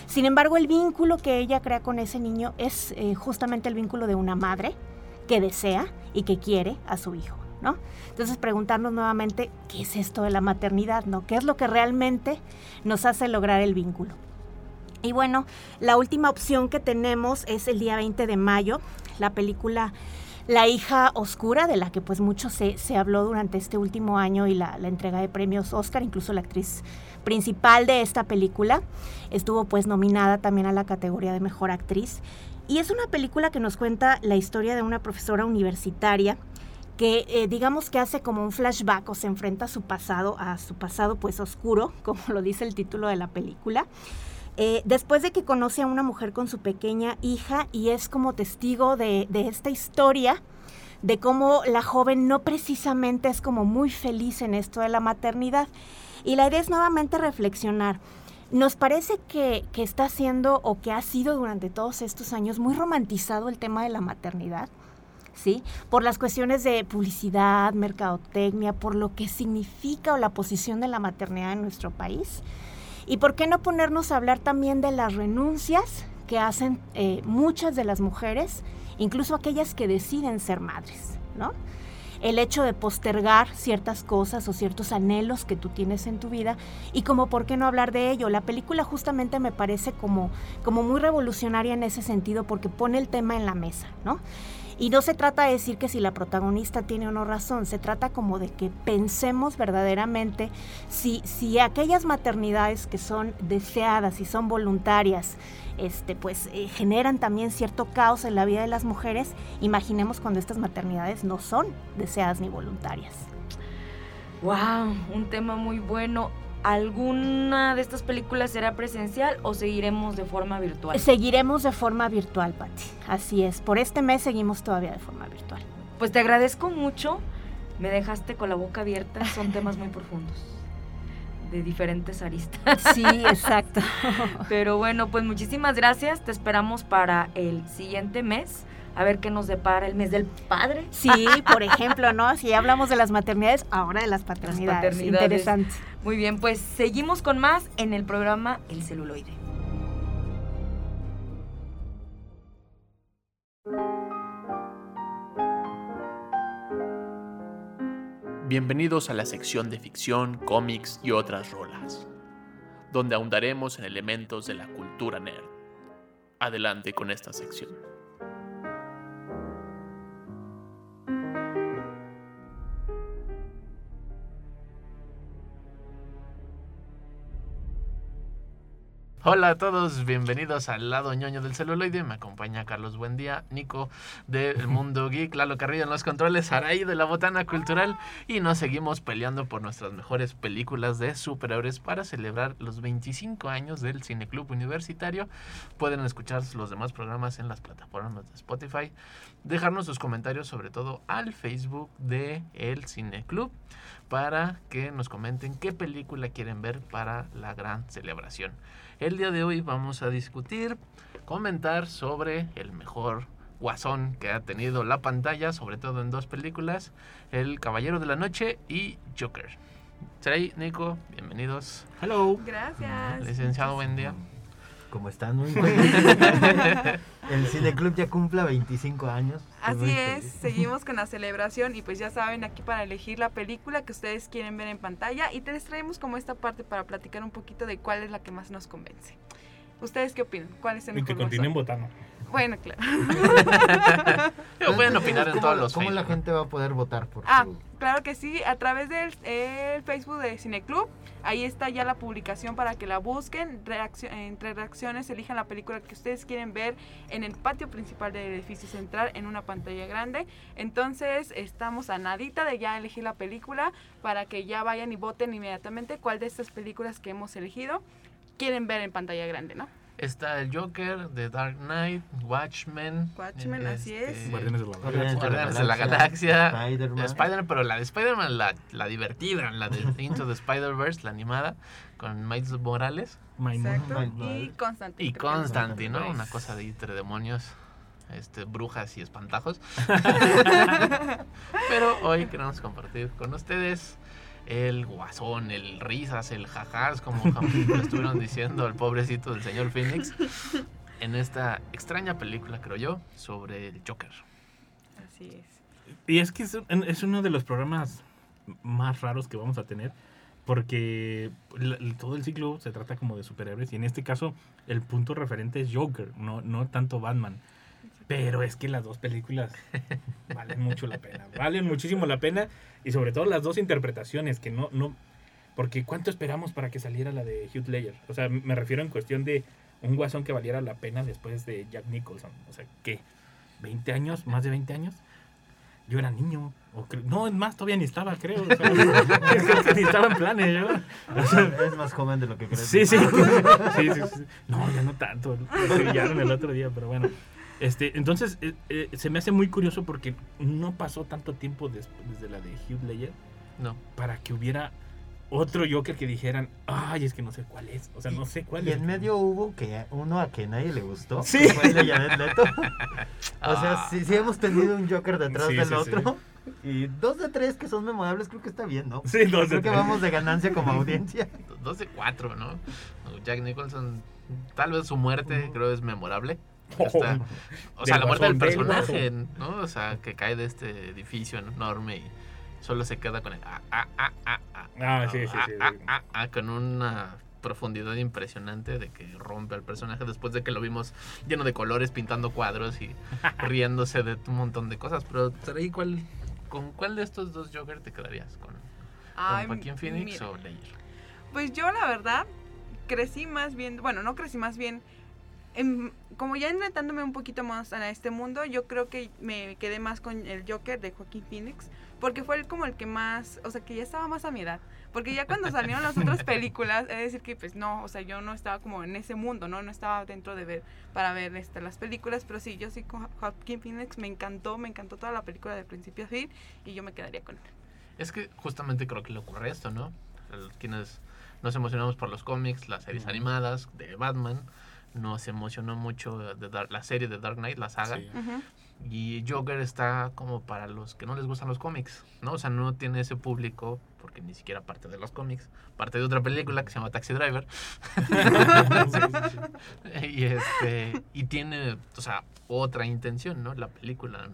[0.07, 4.07] Sin embargo, el vínculo que ella crea con ese niño es eh, justamente el vínculo
[4.07, 4.75] de una madre
[5.27, 7.37] que desea y que quiere a su hijo.
[7.61, 7.75] ¿No?
[8.11, 11.27] Entonces preguntarnos nuevamente qué es esto de la maternidad, ¿no?
[11.27, 12.39] ¿Qué es lo que realmente
[12.85, 14.15] nos hace lograr el vínculo?
[15.03, 15.45] Y bueno,
[15.81, 18.81] la última opción que tenemos es el día 20 de mayo,
[19.19, 19.93] la película
[20.49, 24.47] la hija oscura, de la que pues mucho se, se habló durante este último año
[24.47, 26.83] y la, entrega de premios Oscar, incluso la actriz
[27.23, 28.81] principal de esta película
[29.31, 32.23] estuvo pues nominada también a la categoría de mejor actriz.
[32.67, 36.39] Y es una película que nos cuenta la historia de una profesora universitaria
[36.97, 40.57] que eh, digamos que hace como un flashback o se enfrenta a su pasado, a
[40.57, 43.87] su pasado pues oscuro, como lo dice el título de la película.
[44.61, 48.33] Eh, después de que conoce a una mujer con su pequeña hija y es como
[48.33, 50.42] testigo de, esta historia,
[51.01, 55.68] de cómo la joven no precisamente es como muy feliz en esto de la maternidad.
[56.25, 58.01] Y la idea es nuevamente reflexionar.
[58.51, 62.75] Nos parece que, que está siendo o que ha sido durante todos estos años muy
[62.75, 64.68] romantizado el tema de la maternidad.
[65.37, 65.62] ¿Sí?
[65.88, 70.99] Por las cuestiones de publicidad, mercadotecnia, por lo que significa o la posición de la
[70.99, 72.42] maternidad en nuestro país.
[73.09, 77.75] ¿Y por qué no ponernos a hablar también de las renuncias que hacen eh, muchas
[77.75, 78.62] de las mujeres,
[78.99, 81.53] incluso aquellas que deciden ser madres, ¿no?
[82.21, 86.57] el hecho de postergar ciertas cosas o ciertos anhelos que tú tienes en tu vida
[86.92, 88.29] y como por qué no hablar de ello.
[88.29, 90.31] La película justamente me parece como,
[90.64, 94.18] como muy revolucionaria en ese sentido porque pone el tema en la mesa, ¿no?
[94.79, 97.79] Y no se trata de decir que si la protagonista tiene o no razón, se
[97.79, 100.51] trata como de que pensemos verdaderamente
[100.88, 105.37] si, si aquellas maternidades que son deseadas y son voluntarias,
[105.79, 110.38] este, pues eh, generan también cierto caos en la vida de las mujeres, imaginemos cuando
[110.38, 113.14] estas maternidades no son deseadas ni voluntarias.
[114.43, 116.31] Wow, un tema muy bueno.
[116.69, 120.99] ¿Alguna de estas películas será presencial o seguiremos de forma virtual?
[120.99, 122.83] Seguiremos de forma virtual, Patti.
[123.07, 123.63] Así es.
[123.63, 125.63] Por este mes seguimos todavía de forma virtual.
[125.99, 127.21] Pues te agradezco mucho.
[127.79, 129.25] Me dejaste con la boca abierta.
[129.25, 130.45] Son temas muy profundos.
[131.51, 132.83] De diferentes aristas.
[132.95, 133.81] Sí, exacto.
[134.51, 136.23] Pero bueno, pues muchísimas gracias.
[136.23, 138.67] Te esperamos para el siguiente mes
[138.99, 140.85] a ver qué nos depara el mes del padre.
[140.91, 141.13] Sí,
[141.53, 142.37] por ejemplo, ¿no?
[142.37, 144.91] Si ya hablamos de las maternidades, ahora de las paternidades.
[144.91, 145.23] paternidades.
[145.23, 145.71] Interesante.
[146.03, 149.31] Muy bien, pues seguimos con más en el programa El celuloide.
[158.49, 162.09] Bienvenidos a la sección de ficción, cómics y otras rolas,
[162.93, 165.45] donde ahondaremos en elementos de la cultura nerd.
[166.41, 167.98] Adelante con esta sección.
[179.25, 182.05] Hola a todos, bienvenidos al lado ñoño del celuloide.
[182.05, 183.91] Me acompaña Carlos Buendía, Nico
[184.29, 188.59] del Mundo Geek, Lalo Carrillo en los controles, Araí de la Botana Cultural y nos
[188.59, 194.53] seguimos peleando por nuestras mejores películas de superhéroes para celebrar los 25 años del Cineclub
[194.53, 195.29] Universitario.
[195.79, 198.93] Pueden escuchar los demás programas en las plataformas de Spotify,
[199.43, 203.51] dejarnos sus comentarios sobre todo al Facebook de El Cineclub
[204.09, 208.53] para que nos comenten qué película quieren ver para la gran celebración.
[209.01, 210.77] El día de hoy vamos a discutir,
[211.25, 213.27] comentar sobre el mejor
[213.61, 216.91] guasón que ha tenido la pantalla, sobre todo en dos películas,
[217.31, 219.51] El Caballero de la Noche y Joker.
[220.19, 221.87] Saray, Nico, bienvenidos.
[222.03, 222.41] Hello.
[222.45, 223.25] Gracias.
[223.25, 224.15] Licenciado, buen día.
[224.91, 225.37] ¿Cómo están?
[225.37, 225.65] Muy bien.
[227.31, 229.43] El Cineclub ya cumple 25 años.
[229.62, 233.83] Así es, seguimos con la celebración y pues ya saben aquí para elegir la película
[233.83, 237.23] que ustedes quieren ver en pantalla y te les traemos como esta parte para platicar
[237.23, 239.16] un poquito de cuál es la que más nos convence.
[239.81, 240.49] ¿Ustedes qué opinan?
[240.61, 241.88] ¿Cuál es el Y que mejor continúen votando.
[242.31, 242.81] Bueno, claro.
[244.59, 247.25] Pero pueden opinar en ¿Cómo- todos los ¿Cómo la gente va a poder votar por
[247.27, 250.88] Ah, su- claro que sí, a través del el Facebook de Cineclub,
[251.23, 255.81] ahí está ya la publicación para que la busquen, reaccio- entre reacciones elijan la película
[255.81, 256.77] que ustedes quieren ver
[257.11, 260.27] en el patio principal del edificio central en una pantalla grande.
[260.57, 265.33] Entonces estamos a nadita de ya elegir la película para que ya vayan y voten
[265.35, 267.83] inmediatamente cuál de estas películas que hemos elegido
[268.37, 269.67] quieren ver en pantalla grande, ¿no?
[269.99, 273.13] Está el Joker, The Dark Knight, Watchmen.
[273.19, 274.31] Watchmen, así es.
[274.31, 275.29] Guardianes de la Guardianes Galaxia.
[275.29, 276.47] Guardianes de la Galaxia.
[276.47, 277.05] Spider-Man.
[277.05, 281.57] Spider-Man, pero la de Spider-Man, la, la divertida, la de Into the Spider-Verse, la animada,
[281.97, 283.19] con Miles Morales.
[283.45, 284.05] Exacto.
[284.05, 284.51] Y.
[284.57, 285.09] Constantine.
[285.09, 286.09] y Constantine, ¿no?
[286.11, 287.45] Una cosa de entre demonios,
[288.15, 289.61] este, brujas y espantajos.
[291.69, 293.99] pero hoy queremos compartir con ustedes
[294.49, 297.23] el guasón, el risas, el jajás, como
[297.69, 300.15] lo estuvieron diciendo el pobrecito del señor Phoenix,
[301.01, 304.11] en esta extraña película, creo yo, sobre el Joker.
[305.07, 305.45] Así es.
[306.07, 308.03] Y es que es, es uno de los programas
[308.63, 309.93] más raros que vamos a tener.
[310.47, 311.31] Porque
[311.99, 313.71] todo el ciclo se trata como de superhéroes.
[313.75, 314.33] Y en este caso,
[314.67, 317.39] el punto referente es Joker, no, no tanto Batman.
[318.09, 319.53] Pero es que las dos películas
[320.35, 321.27] valen mucho la pena.
[321.37, 322.49] Valen muchísimo la pena.
[322.85, 324.97] Y sobre todo las dos interpretaciones que no, no.
[325.55, 327.94] Porque ¿cuánto esperamos para que saliera la de Hugh Ledger?
[328.09, 329.44] O sea, me refiero en cuestión de
[329.83, 332.31] un guasón que valiera la pena después de Jack Nicholson.
[332.49, 333.01] O sea, ¿qué?
[333.62, 334.27] ¿20 años?
[334.27, 334.94] ¿Más de 20 años?
[335.88, 336.53] Yo era niño.
[336.75, 338.42] O no, es más, todavía ni estaba, creo.
[338.42, 338.71] O sea,
[339.75, 340.68] ni estaba en planes yo.
[341.16, 342.61] O sea, Es más joven de lo que crees.
[342.61, 342.97] Sí, sí.
[343.77, 344.25] sí, sí, sí.
[344.49, 345.37] No, ya no tanto.
[345.75, 347.09] Brillaron el otro día, pero bueno.
[347.61, 351.88] Este, entonces, eh, eh, se me hace muy curioso porque no pasó tanto tiempo des-
[352.11, 353.11] desde la de Hugh Ledger
[353.59, 353.75] No.
[353.97, 354.71] para que hubiera
[355.31, 357.90] otro Joker que dijeran, ay, es que no sé cuál es.
[357.94, 358.77] O sea, no sé cuál Y es.
[358.77, 361.23] en medio hubo que uno a que nadie le gustó.
[361.23, 361.38] Sí.
[361.38, 362.42] que fue el de Jared Leto.
[363.42, 363.87] o sea, Ah.
[363.90, 365.90] sí, sí hemos tenido un Joker detrás Sí, del sí, sí.
[365.97, 366.16] otro.
[366.62, 369.03] Y dos de tres que son memorables, creo que está bien, ¿no?
[369.05, 369.77] Sí, dos de Creo que tres.
[369.81, 371.29] vamos de ganancia como audiencia.
[371.62, 372.53] Dos de cuatro, ¿no?
[373.25, 374.01] Jack Nicholson,
[374.55, 376.38] tal vez su muerte creo es memorable.
[376.79, 377.19] Está-
[377.77, 379.57] o sea, la muerte del personaje, ¿no?
[379.61, 382.05] O sea, que cae de este edificio enorme y
[382.61, 385.53] solo se queda con el ah, ah, ah, ah, ah, Ah, sí, sí, ah, sí,
[385.61, 385.79] ah, sí.
[385.87, 390.61] ah, ah, con una profundidad impresionante de que rompe al personaje después de que lo
[390.61, 390.93] vimos
[391.29, 392.91] lleno de colores pintando cuadros y
[393.39, 395.05] riéndose de un montón de cosas.
[395.05, 396.01] Pero Trey, ¿cuál,
[396.49, 398.37] ¿con cuál de estos dos Joker te quedarías?
[398.39, 398.55] ¿Con,
[399.17, 400.31] Ay, con Joaquín Phoenix mira.
[400.31, 400.79] o Ledger?
[401.33, 402.27] Pues yo la verdad
[402.87, 404.83] crecí más bien, bueno, no crecí más bien,
[405.55, 409.79] en- como ya enfrentándome un poquito más a este mundo, yo creo que me quedé
[409.79, 413.51] más con el Joker de Joaquín Phoenix, porque fue el, como el que más, o
[413.51, 414.61] sea, que ya estaba más a mi edad.
[414.93, 418.21] Porque ya cuando salieron las otras películas, es decir que pues no, o sea, yo
[418.21, 419.63] no estaba como en ese mundo, ¿no?
[419.63, 423.09] No estaba dentro de ver, para ver este, las películas, pero sí, yo sí con
[423.19, 426.31] Joaquín Phoenix me encantó, me encantó toda la película de principio a fin
[426.65, 427.43] y yo me quedaría con él.
[427.99, 429.93] Es que justamente creo que le ocurre esto, ¿no?
[430.59, 431.01] Quienes
[431.43, 434.41] nos emocionamos por los cómics, las series animadas de Batman,
[434.94, 438.09] nos emocionó mucho de Dar- la serie de Dark Knight, la saga, Sí.
[438.90, 442.35] Y Joker está como para los que no les gustan los cómics, ¿no?
[442.35, 446.05] O sea, no tiene ese público, porque ni siquiera parte de los cómics, parte de
[446.05, 447.44] otra película que se llama Taxi Driver.
[450.03, 453.53] y este y tiene, o sea, otra intención, ¿no?
[453.55, 454.29] La película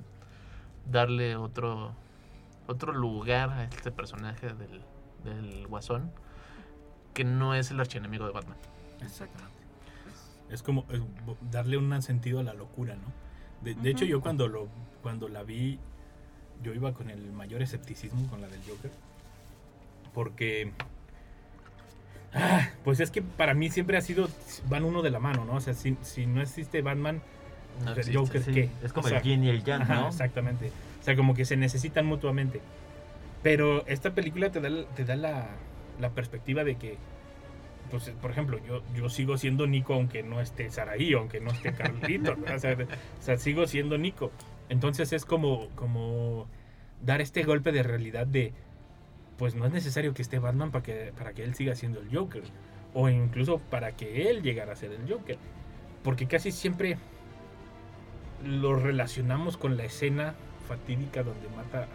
[0.90, 1.92] darle otro
[2.66, 4.82] otro lugar a este personaje del,
[5.24, 6.10] del Guasón
[7.14, 8.56] que no es el archienemigo de Batman.
[9.00, 9.42] Exacto.
[10.50, 11.00] Es como es
[11.50, 13.12] darle un sentido a la locura, ¿no?
[13.62, 14.10] De, de hecho, Ujú.
[14.12, 14.68] yo cuando lo
[15.02, 15.78] cuando la vi,
[16.62, 18.90] yo iba con el mayor escepticismo con la del Joker.
[20.12, 20.72] Porque.
[22.34, 24.28] ah, pues es que para mí siempre ha sido.
[24.68, 25.54] Van uno de la mano, ¿no?
[25.54, 27.20] O sea, si, si no existe Batman,
[27.84, 28.18] No el existe.
[28.18, 28.70] Joker, Sí, ¿qué?
[28.82, 30.08] es como O sea, el yin y el yang, ¿no?
[30.08, 30.70] exactamente.
[31.00, 32.60] O sea, como que se necesitan mutuamente.
[33.42, 35.48] Pero esta película te da, te da la,
[36.00, 36.96] la perspectiva de que,
[37.90, 41.72] pues, por ejemplo, yo, yo sigo siendo Nico aunque no esté Saraí, aunque no esté
[41.72, 42.36] Carlito.
[42.54, 42.88] o, sea, de- o
[43.22, 44.30] sea, sigo siendo Nico.
[44.68, 46.46] Entonces es como, como
[47.02, 48.52] dar este golpe de realidad de,
[49.36, 52.14] pues no es necesario que esté Batman para que, para que él siga siendo el
[52.16, 52.42] Joker.
[52.94, 55.36] O incluso para que él llegara a ser el Joker.
[56.02, 56.96] Porque casi siempre
[58.44, 60.34] lo relacionamos con la escena
[60.68, 61.88] fatídica donde mata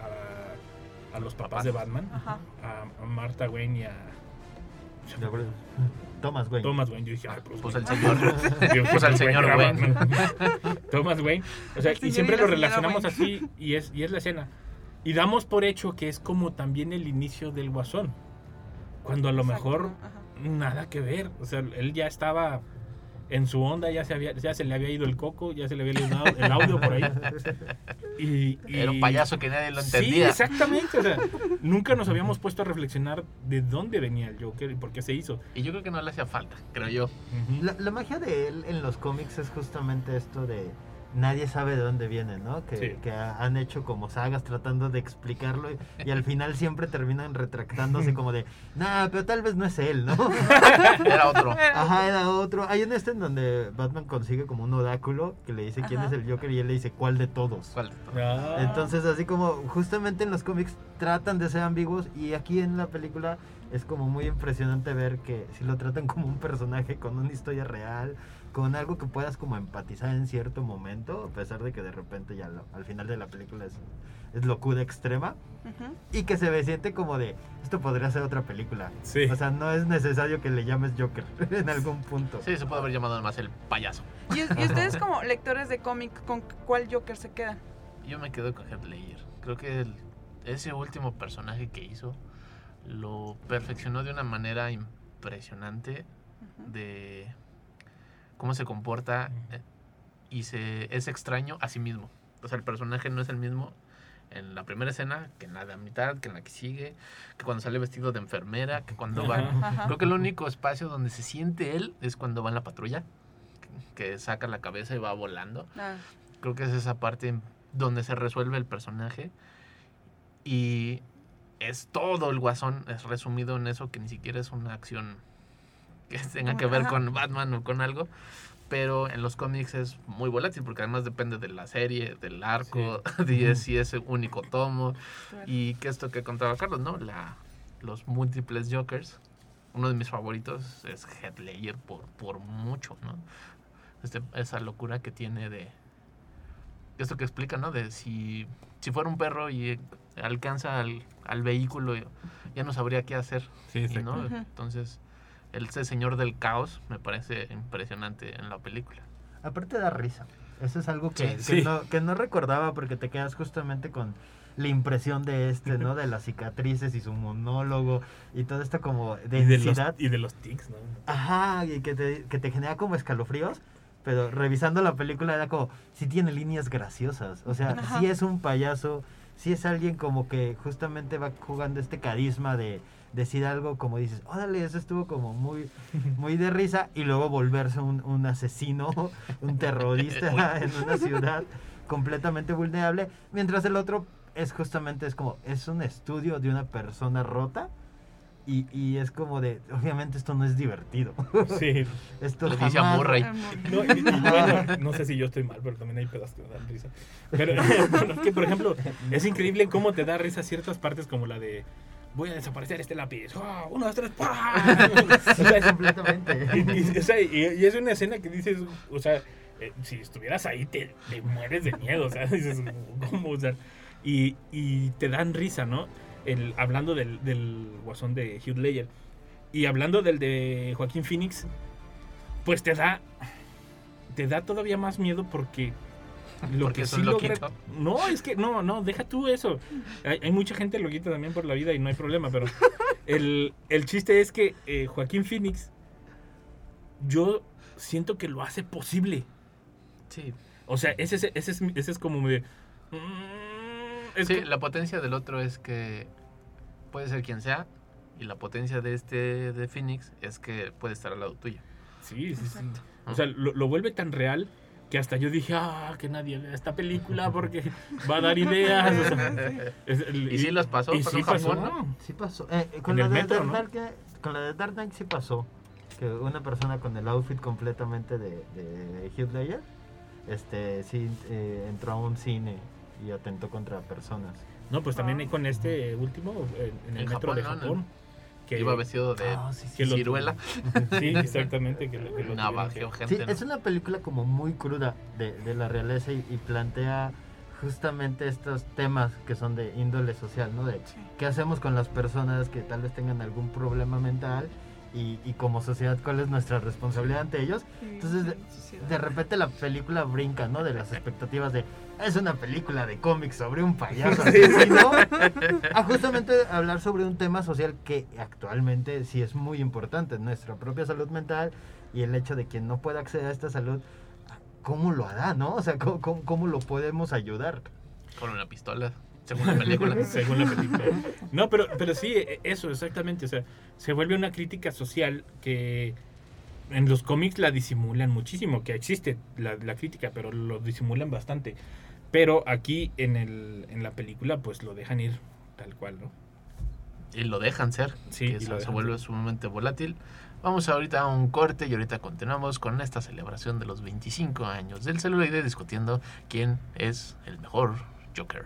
[1.13, 1.63] a, a los papás, Papás.
[1.65, 2.39] de Batman, Ajá.
[2.63, 3.93] a, a Martha Wayne y a
[6.21, 6.63] Thomas Wayne.
[6.63, 7.05] Thomas Wayne.
[7.07, 8.01] Yo dije, ay, Pues el Wayne.
[8.01, 8.75] señor.
[8.75, 9.93] Yo, pues al señor Wayne.
[9.93, 10.77] Batman.
[10.91, 11.43] Thomas Wayne.
[11.77, 13.07] O sea, El y siempre lo relacionamos Wayne.
[13.37, 14.47] así y es, y es la escena.
[15.05, 18.13] Y damos por hecho que es como también el inicio del Guasón.
[19.03, 20.49] Cuando a lo Exacto, mejor ajá.
[20.49, 21.31] nada que ver.
[21.39, 22.61] O sea, él ya estaba
[23.29, 25.75] en su onda, ya se, había, ya se le había ido el coco, ya se
[25.75, 27.03] le había ido el audio por ahí.
[28.17, 28.25] Y,
[28.67, 30.29] y- Era un payaso que nadie lo Sí, entendía.
[30.29, 30.97] exactamente.
[30.99, 31.17] O sea,
[31.61, 35.13] nunca nos habíamos puesto a reflexionar de dónde venía el Joker y por qué se
[35.13, 35.39] hizo.
[35.55, 37.09] y yo creo que no le hacía falta, creo yo.
[37.79, 40.69] La magia de él en los cómics es justamente esto de
[41.15, 42.65] nadie sabe de dónde viene, ¿no?
[42.65, 42.89] Que, Sí.
[43.01, 47.33] que ha- han hecho como sagas tratando de explicarlo y, y al final siempre terminan
[47.33, 48.45] retractándose como de,
[48.75, 50.13] nah, pero tal vez no es él, ¿no?
[51.05, 51.51] Era otro.
[51.51, 52.65] Ajá, era otro.
[52.69, 56.07] Hay un este en donde Batman consigue como un oráculo que le dice quién Ajá.
[56.09, 57.71] es el Joker y él le dice cuál de todos.
[57.73, 58.17] ¿Cuál de todos?
[58.17, 58.55] Ah.
[58.59, 62.87] Entonces, así como justamente en los cómics tratan de ser ambiguos y aquí en la
[62.87, 63.37] película
[63.71, 67.63] es como muy impresionante ver que si lo tratan como un personaje con una historia
[67.63, 68.15] real,
[68.53, 72.35] con algo que puedas como empatizar en cierto momento, a pesar de que de repente
[72.35, 73.73] ya lo- al final de la película es,
[74.33, 75.35] es locura extrema
[76.11, 78.91] y que se ve siente como de esto podría ser otra película.
[79.03, 79.25] Sí.
[79.25, 82.41] O sea, no es necesario que le llames Joker en algún punto.
[82.43, 84.03] Sí, se puede haber llamado además el payaso.
[84.33, 87.59] ¿Y, y ustedes como lectores de cómic, con cuál Joker se quedan?
[88.07, 89.23] Yo me quedo con Heath Ledger.
[89.41, 89.95] Creo que el-
[90.45, 92.15] ese último personaje que hizo
[92.87, 96.05] lo perfeccionó de una manera impresionante
[96.67, 97.27] de
[98.39, 99.61] cómo se comporta eh,
[100.31, 102.09] y se es extraño a sí mismo.
[102.41, 103.73] O sea, el personaje no es el mismo
[104.31, 106.95] en la primera escena que en la de la mitad, que en la que sigue,
[107.37, 109.37] que cuando sale vestido de enfermera, que cuando va...
[109.37, 109.85] Ajá.
[109.85, 113.03] Creo que el único espacio donde se siente él es cuando va en la patrulla,
[113.95, 115.67] que saca la cabeza y va volando.
[115.77, 115.95] Ah,
[116.39, 117.39] Creo que es esa parte
[117.73, 119.31] donde se resuelve el personaje.
[120.45, 121.01] Y
[121.59, 125.17] es todo el guasón, es resumido en eso, que ni siquiera es una acción
[126.09, 128.07] que tenga que ver con Batman o con algo.
[128.67, 133.01] Pero en los cómics es muy volátil, porque además depende de la serie, del arco,
[133.25, 134.93] de si es único tomo.
[135.29, 135.45] claro.
[135.47, 136.97] Y que esto que contaba Carlos, ¿no?
[136.97, 137.35] La,
[137.81, 139.19] los múltiples Jokers,
[139.73, 143.15] uno de mis favoritos es Heath Ledger por, por mucho, ¿no?
[144.03, 145.69] Este, esa locura que tiene de...
[146.99, 147.71] Esto que explica, ¿no?
[147.71, 148.45] De si,
[148.81, 149.79] si fuera un perro y
[150.21, 151.95] alcanza al, al vehículo,
[152.55, 153.47] ya no sabría qué hacer.
[153.71, 153.87] Sí.
[154.03, 154.25] ¿no?
[154.25, 154.99] Entonces,
[155.53, 159.01] el ese señor del caos me parece impresionante en la película.
[159.43, 160.25] Aparte da risa.
[160.61, 161.57] Eso es algo que, Sí.
[161.57, 164.13] que no, que no recordaba porque te quedas justamente con
[164.57, 165.95] la impresión de este, ¿no?
[165.95, 168.01] De las cicatrices y su monólogo
[168.33, 169.95] y todo esto como Y de, los, densidad.
[169.97, 170.75] y de los tics, ¿no?
[171.05, 173.61] Ajá, y que te, que te genera como escalofríos.
[174.03, 177.43] Pero revisando la película era como, sí tiene líneas graciosas.
[177.45, 177.99] O sea, Ajá.
[177.99, 179.03] sí es un payaso,
[179.39, 182.81] sí es alguien como que justamente va jugando este carisma de
[183.13, 185.69] decir algo como dices, órale, eso estuvo como muy,
[186.17, 186.89] muy de risa.
[186.93, 188.89] Y luego volverse un, un asesino,
[189.41, 191.43] un terrorista en una ciudad
[191.87, 193.07] completamente vulnerable.
[193.31, 197.69] Mientras el otro es justamente, es como, es un estudio de una persona rota.
[198.51, 201.13] Y, y es como de, obviamente esto no es divertido.
[201.59, 201.85] Sí.
[202.21, 203.23] Esto Le dice jamás- Murray.
[203.71, 206.41] No, y- y bueno, no sé si yo estoy mal, pero también hay pedazos que
[206.41, 206.87] me dan risa.
[207.29, 207.53] Pero
[207.91, 208.75] bueno, es que, por ejemplo,
[209.11, 211.63] es increíble cómo te da risa ciertas partes como la de
[212.15, 213.33] voy a desaparecer este lápiz.
[213.35, 213.65] ¡Ah!
[213.69, 214.09] Uno, dos, tres.
[214.17, 214.55] ¡pah!
[215.29, 216.47] O Sí, sea, completamente.
[216.55, 218.57] y, y- o sea, y- y es una escena que dices,
[218.89, 219.21] o sea,
[219.59, 222.63] eh, si estuvieras ahí te, te mueres de miedo, o sea, dices,
[223.11, 223.29] ¿cómo?
[223.29, 223.53] O sea,
[224.03, 225.87] y, y te dan risa, ¿no?
[226.25, 228.87] El, hablando del, del guasón de Hugh Ledger
[229.51, 231.45] y hablando del de Joaquín Phoenix,
[232.45, 232.99] pues te da,
[234.15, 235.73] te da todavía más miedo porque
[236.53, 237.35] lo Porque que sí logra...
[237.77, 239.59] No, es que no, no, deja tú eso.
[240.05, 242.45] Hay, hay mucha gente loquita también por la vida y no hay problema, pero
[243.05, 245.71] el, el chiste es que eh, Joaquín Phoenix,
[247.07, 247.41] yo
[247.75, 249.23] siento que lo hace posible.
[250.09, 250.33] Sí,
[250.65, 252.43] O sea, ese, es- ese, es, ese es como de...
[254.15, 256.07] es sí, que- la potencia del otro es que
[256.91, 257.65] puede ser quien sea
[258.19, 261.59] y la potencia de este de Phoenix es que puede estar al lado tuyo.
[262.01, 262.59] Sí, sí, sí.
[263.05, 264.47] O sea, lo, lo vuelve tan real
[264.89, 267.63] que hasta yo dije, ah, que nadie vea esta película porque
[268.09, 268.91] va a dar ideas.
[269.11, 269.33] o sea,
[269.85, 271.95] es el- y sí los pasó, y pasó sí Japón, pasó, ¿no?
[271.99, 272.47] Sí pasó.
[272.51, 273.79] Eh, con, En la metro, Dark ¿no?
[273.79, 275.45] Knight, con la de Dark Knight sí pasó.
[275.99, 279.59] Que una persona con el outfit completamente de, de Heath Ledger,
[280.27, 282.57] este, sí eh, entró a un cine
[283.05, 284.33] y atentó contra personas.
[284.69, 286.33] No, pues también hay con este último
[286.87, 287.85] en el En metro de Japón.
[288.47, 290.35] Que, Iba vestido de Ah, sí, sí, que lo- ciruela,
[290.99, 291.89] Sí, exactamente.
[291.91, 293.25] Que lo, que lo navajeó tuvieron Sí, gente.
[293.27, 293.31] ¿no?
[293.31, 297.11] es una película como muy cruda de, de la realeza y, y plantea
[297.61, 300.65] justamente estos temas que son de índole social, ¿no?
[300.65, 300.95] De Sí.
[301.19, 304.47] qué hacemos con las personas que tal vez tengan algún problema mental
[304.93, 307.63] y, y como sociedad cuál es nuestra responsabilidad ante ellos.
[307.81, 308.37] Entonces, de,
[308.87, 310.63] de repente la película brinca, ¿no?
[310.63, 311.65] De las expectativas de
[312.03, 314.91] es una película de cómics sobre un payaso asesino.
[315.73, 320.85] A justamente hablar sobre un tema social que actualmente sí es muy importante, nuestra propia
[320.85, 321.51] salud mental
[321.93, 323.81] y el hecho de que no pueda acceder a esta salud,
[324.61, 325.55] ¿cómo lo hará, no?
[325.55, 327.61] O sea, ¿cómo, cómo, cómo lo podemos ayudar?
[328.19, 328.93] Con una pistola,
[329.29, 330.03] según la película.
[330.05, 330.83] Según la película.
[331.31, 333.25] No, pero, pero sí, e- eso, exactamente.
[333.25, 333.43] O sea,
[333.77, 335.93] se vuelve una crítica social que
[336.71, 341.55] en los cómics la disimulan muchísimo, que existe la, la crítica, pero lo disimulan bastante.
[342.11, 345.19] Pero aquí en, el, en la película, pues lo dejan ir
[345.55, 346.11] tal cual, ¿no?
[347.11, 348.99] y lo dejan ser, Sí, que y eso lo se vuelve ser.
[349.07, 349.95] sumamente volátil.
[350.43, 354.83] Vamos ahorita a un corte y ahorita continuamos con esta celebración de los 25 años
[354.85, 357.75] del celuloide discutiendo quién es el mejor
[358.15, 358.45] Joker.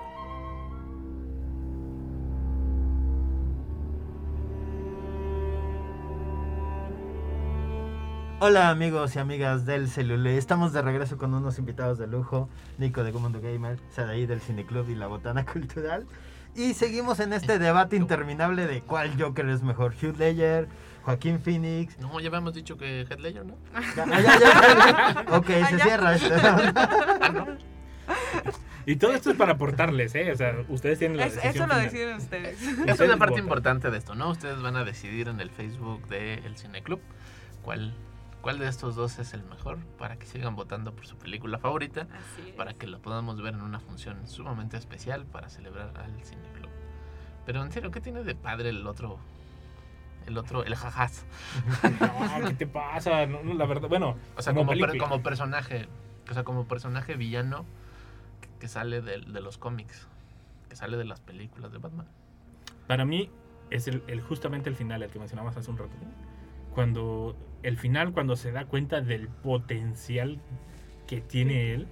[8.43, 13.03] Hola amigos y amigas del celular, estamos de regreso con unos invitados de lujo, Nico
[13.03, 16.07] de Mundo Gamer, Sadaí del Cineclub y la Botana Cultural.
[16.55, 20.67] Y seguimos en este debate interminable de cuál Joker es mejor, Hugh Ledger,
[21.03, 21.99] Joaquín Phoenix.
[21.99, 23.55] No, ya habíamos dicho que Heath Ledger, ¿no?
[23.95, 25.25] Ya, ah, ya, ya, ya.
[25.37, 26.33] Ok, se cierra esto.
[28.87, 30.31] Y todo esto es para aportarles, ¿eh?
[30.31, 32.59] O sea, ustedes tienen la Es- decisión eso lo deciden ustedes.
[32.63, 33.43] Esa es la parte votan.
[33.45, 34.31] importante de esto, ¿no?
[34.31, 36.99] Ustedes van a decidir en el Facebook del Cineclub
[37.61, 37.93] cuál,
[38.41, 42.01] cuál de estos dos es el mejor para que sigan votando por su película favorita,
[42.13, 42.55] Así es.
[42.55, 46.69] para que la podamos ver en una función sumamente especial para celebrar al Cineclub.
[47.45, 49.17] Pero en serio, ¿qué tiene de padre el otro?
[50.27, 51.25] El otro, el jajás.
[52.41, 53.25] No, ¿qué te pasa?
[53.25, 55.09] No, no, la verdad, bueno, O sea, como como, per- película.
[55.09, 55.87] como personaje,
[56.29, 57.65] O sea, como personaje villano
[58.41, 60.07] que, que sale de, de los cómics,
[60.69, 62.07] que sale de las películas de Batman.
[62.87, 63.29] Para mí
[63.71, 65.91] es el, el- justamente el final, el que mencionabas hace un rato.
[66.75, 70.39] Cuando el final, cuando se da cuenta del potencial
[71.07, 71.87] que tiene él,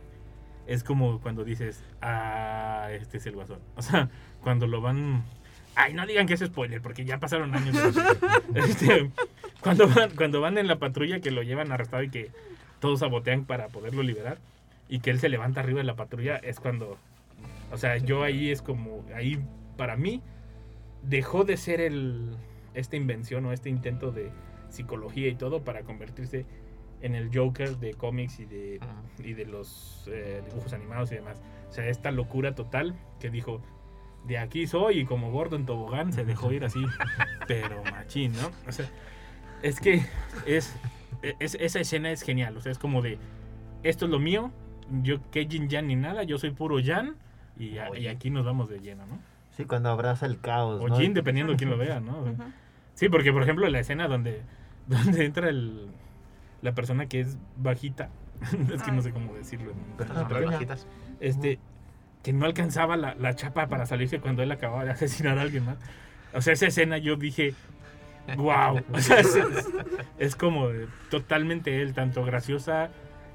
[0.68, 3.60] es como cuando dices, ah, este es el guasón.
[3.76, 4.10] O sea,
[4.42, 5.24] cuando lo van...
[5.76, 7.76] Ay, no digan que es spoiler, porque ya pasaron años.
[7.76, 8.04] de.
[8.60, 9.12] Este,
[9.62, 12.32] cuando, van, cuando van en la patrulla que lo llevan arrestado y que
[12.80, 14.40] todos sabotean para poderlo liberar,
[14.90, 16.98] y que él se levanta arriba de la patrulla, es cuando...
[17.72, 19.06] O sea, yo ahí es como...
[19.16, 19.40] Ahí,
[19.78, 20.22] para mí,
[21.04, 22.36] dejó de ser el,
[22.74, 24.32] esta invención o este intento de
[24.70, 26.46] psicología y todo para convertirse
[27.02, 28.80] en el Joker de cómics y de,
[29.24, 31.42] y de los eh, dibujos animados y demás.
[31.70, 33.62] O sea, esta locura total que dijo,
[34.28, 36.80] de aquí soy y como gordo en tobogán se dejó ir así,
[37.48, 38.52] pero machín, ¿no?
[38.68, 38.90] O sea,
[39.62, 40.02] es que
[40.46, 40.76] es,
[41.40, 43.18] es- esa escena es genial, o sea, es como de,
[43.84, 44.52] esto es lo mío,
[45.02, 47.16] yo que Jin Jan ni nada, yo soy puro Jan
[47.58, 49.20] y, a- y aquí nos vamos de lleno, ¿no?
[49.52, 50.82] Sí, cuando abraza el caos.
[50.82, 50.98] O ¿no?
[50.98, 52.26] Jin, dependiendo de quién lo vea, ¿no?
[52.94, 54.42] Sí, porque por ejemplo la escena donde,
[54.90, 55.88] donde entra el,
[56.62, 58.10] la persona que es bajita,
[58.74, 59.72] es que no sé cómo decirlo.
[59.72, 60.52] en- Persona en Las pequeña.
[60.54, 60.88] bajitas.
[61.20, 61.60] Este,
[62.24, 65.66] que no alcanzaba la, la chapa para salirse cuando él acababa de asesinar a alguien
[65.66, 65.78] más.
[66.34, 67.54] O sea, esa escena yo dije,
[68.38, 68.82] wow.
[68.94, 69.68] O sea, es, es-
[70.18, 72.90] es como de- totalmente él, tanto graciosa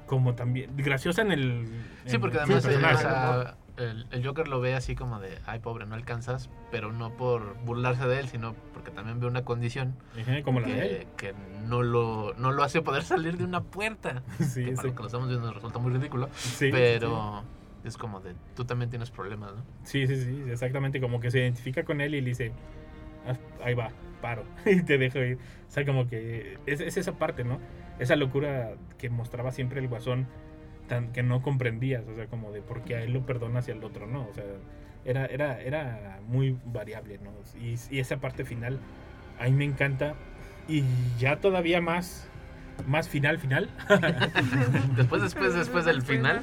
[0.05, 0.69] como también.
[0.77, 1.67] Graciosa en el.
[2.05, 2.95] Sí, en porque además el, personaje.
[3.07, 6.91] o sea, el- el Joker lo ve así como de, ay pobre, no alcanzas, pero
[6.91, 9.95] no por burlarse de él, sino porque también ve una condición
[10.43, 11.07] como la de él.
[11.17, 11.33] que, que
[11.67, 14.23] no, lo, no lo hace poder salir de una puerta.
[14.39, 14.87] Sí, que para sí.
[14.89, 17.43] lo que lo estamos viendo resulta muy ridículo, Sí, pero
[17.83, 19.63] es como de, tú también tienes problemas, ¿no?
[19.83, 20.99] Sí, sí, sí, exactamente.
[21.01, 22.51] Como que se identifica con él y le dice,
[23.27, 23.89] "Ah, ahí va,
[24.21, 24.43] paro.
[24.65, 25.37] y te dejo ir.
[25.67, 27.59] O sea, como que es, es esa parte, ¿no?
[27.99, 30.27] Esa locura que mostraba siempre el guasón,
[30.87, 32.03] tan, que no comprendías.
[32.07, 34.27] O sea, como de por qué a él lo perdonas y al otro no.
[34.27, 34.43] O sea,
[35.05, 37.31] era, era, era muy variable, ¿no?
[37.61, 38.79] Y, y esa parte final,
[39.39, 40.15] a mí me encanta.
[40.67, 40.83] Y
[41.19, 42.27] ya todavía más,
[42.87, 43.69] más final, final.
[44.95, 46.41] Después, después, después del final,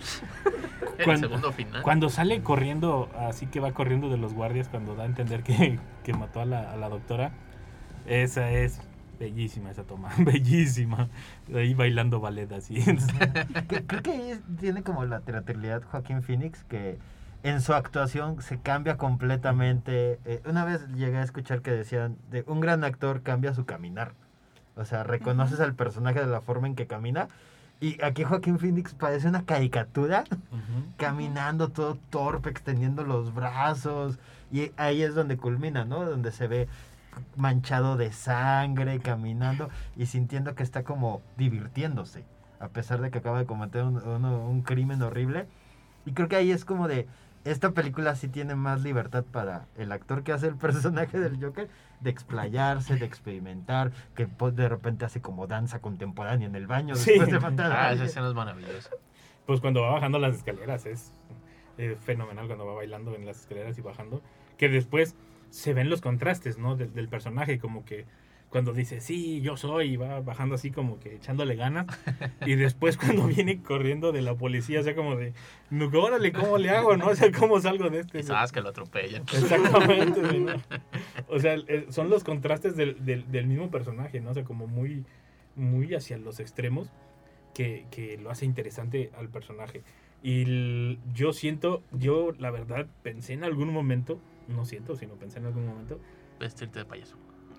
[0.99, 1.83] el Cuando- segundo final.
[1.83, 5.79] Cuando sale corriendo, así que va corriendo de los guardias, cuando da a entender que,
[6.05, 7.33] que mató a la, a la doctora,
[8.07, 8.81] esa es
[9.23, 11.09] bellísima esa toma, bellísima.
[11.55, 12.75] Ahí bailando ballet así.
[13.87, 16.99] Creo que ahí tiene como la teatralidad Joaquín Phoenix que
[17.45, 20.19] en su actuación se cambia completamente.
[20.25, 24.13] Eh, una vez llegué a escuchar que decían, de un gran actor cambia su caminar.
[24.75, 27.29] O sea, reconoces al personaje de la forma en que camina.
[27.81, 30.25] Y aquí Joaquín Phoenix parece una caricatura,
[30.97, 34.19] caminando todo torpe, extendiendo los brazos.
[34.53, 36.05] Y ahí es donde culmina, ¿no?
[36.05, 36.69] Donde se ve
[37.37, 42.25] manchado de sangre, caminando y sintiendo que está como divirtiéndose,
[42.61, 45.47] a pesar de que acaba de cometer un, un- un crimen horrible.
[46.07, 47.07] Y creo que ahí es como de,
[47.45, 51.69] esta película sí tiene más libertad para el actor que hace el personaje del Joker,
[52.01, 57.11] de explayarse, de experimentar, que de repente hace como danza contemporánea en el baño Sí.
[57.11, 58.91] después de matar a Ah, esa escena es maravillosa.
[59.47, 61.13] Pues cuando va bajando las escaleras es
[61.79, 64.21] eh, fenomenal cuando va bailando en las escaleras y bajando.
[64.57, 65.17] Que después
[65.53, 66.77] se ven los contrastes, ¿no?
[66.77, 68.07] Del, del personaje, como que
[68.49, 71.87] cuando dice, sí, yo soy, y va bajando así como que echándole ganas.
[72.47, 75.33] Y después cuando viene corriendo de la policía, o sea, como de,
[75.71, 77.07] no, órale, ¿cómo le hago, no?
[77.07, 78.19] O sea, ¿cómo salgo de este?
[78.19, 79.23] Quizás que lo atropellan.
[79.23, 80.21] Exactamente.
[81.29, 84.31] O sea, eh, son los contrastes del, del- del mismo personaje, ¿no?
[84.31, 85.05] O sea, como muy,
[85.57, 86.91] muy hacia los extremos
[87.55, 89.83] que, que lo hace interesante al personaje.
[90.23, 95.47] Y yo siento, yo la verdad pensé en algún momento, no siento, sino pensé en
[95.47, 96.01] algún momento,
[96.41, 97.17] Vestirte de payaso.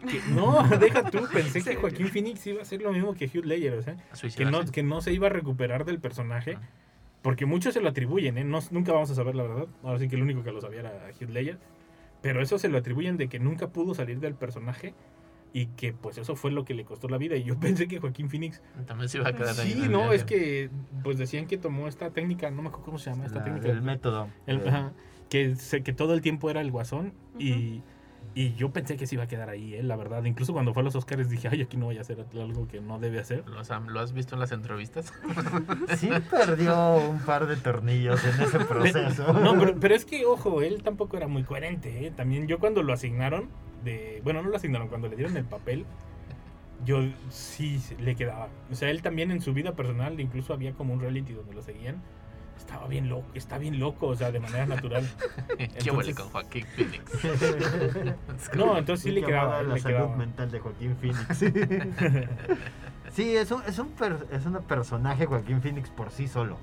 [0.10, 1.76] que no, deja tú, pensé que.
[1.76, 3.96] Joaquín Phoenix iba a hacer lo mismo que Hugh Ledger, o sea,
[4.36, 6.58] que no, que no se iba a recuperar del personaje.
[6.58, 6.70] Ah.
[7.22, 8.44] Porque muchos se lo atribuyen, ¿eh?
[8.44, 9.68] No- nunca vamos a saber la verdad.
[9.82, 11.58] Ahora sí que el único que lo sabía era Heath Ledger.
[12.22, 14.94] Pero eso se lo atribuyen de que nunca pudo salir del personaje
[15.54, 17.38] y que pues eso fue lo que le costó la vida.
[17.38, 18.62] Y yo pensé que Joaquín Phoenix...
[18.88, 19.72] También se iba a quedar ahí.
[19.72, 20.70] Sí, el no, es que
[21.02, 23.70] pues decían que tomó esta técnica, no me acuerdo cómo se llama esta La- técnica.
[23.70, 24.28] el método.
[24.46, 24.92] El- ajá,
[25.30, 27.82] que, se- que todo el tiempo era el guasón y,
[28.36, 29.84] y yo pensé que se iba a quedar ahí, ¿eh?
[29.84, 30.24] la verdad.
[30.26, 32.82] Incluso cuando fue a los Oscars dije, ay, aquí no voy a hacer algo que
[32.82, 33.44] no debe hacer.
[33.48, 35.14] ¿Lo has, ¿Lo has visto en las entrevistas?
[35.98, 39.34] Sí perdió un par de tornillos en ese proceso.
[39.34, 42.06] No, pero, pero es que, ojo, él tampoco era muy coherente.
[42.08, 42.12] ¿eh?
[42.12, 43.50] También yo cuando lo asignaron,
[43.84, 45.86] de, bueno, no lo asignaron, cuando le dieron el papel,
[46.86, 47.00] yo
[47.30, 48.50] sí le quedaba.
[48.72, 51.62] O sea, él también en su vida personal, incluso había como un reality donde lo
[51.62, 52.02] seguían.
[52.58, 55.08] Estaba bien loco, está bien loco, o sea, de manera natural.
[55.84, 57.04] ¿Qué huele con Joaquín Phoenix?
[58.56, 59.62] No, entonces sí le quedaba.
[59.64, 60.16] la le salud quedaba.
[60.16, 61.38] mental de Joaquín Phoenix.
[63.12, 66.58] sí, es un, es un per- es un personaje Joaquín Phoenix por sí solo.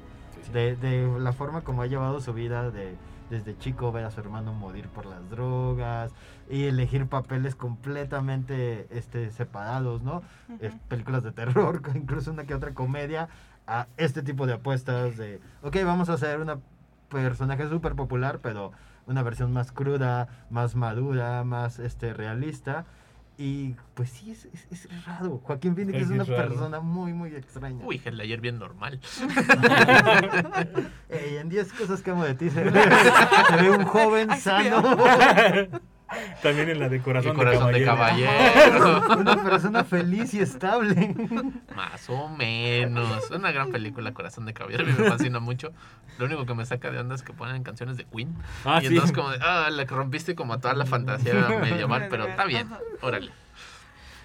[0.45, 0.53] sí.
[0.53, 2.95] De, de la forma como ha llevado su vida de
[3.31, 6.11] desde chico ver a su hermano morir por las drogas
[6.51, 10.23] y elegir papeles completamente este separados, ¿no?
[10.89, 13.29] Películas de terror, incluso una que otra comedia,
[13.71, 16.59] a este tipo de apuestas de, ok, vamos a hacer una
[17.09, 18.73] personaje súper popular, pero
[19.07, 22.85] una versión más cruda, más madura, más este realista.
[23.39, 25.39] Y pues sí, es, es, es raro.
[25.43, 26.49] Joaquín Phoenix Es es una raro.
[26.49, 27.83] persona muy, muy extraña.
[27.87, 29.01] Uy, Heath Ledger bien normal.
[31.09, 34.83] Ey, en 10 cosas que amo de ti se ve, se ve un joven sano.
[36.43, 39.03] También en la de Corazón, de de Caballero.
[39.19, 41.15] Una persona feliz y estable.
[41.77, 43.31] Más o menos.
[43.31, 44.85] Una gran película, Corazón de Caballero.
[44.85, 45.73] A mí me fascina mucho.
[46.19, 48.35] Lo único que me saca de onda es que ponen canciones de Queen.
[48.65, 48.87] Ah, y sí.
[48.89, 52.69] entonces como de, ah, le rompiste como toda la fantasía medieval, pero está bien.
[53.03, 53.31] Órale.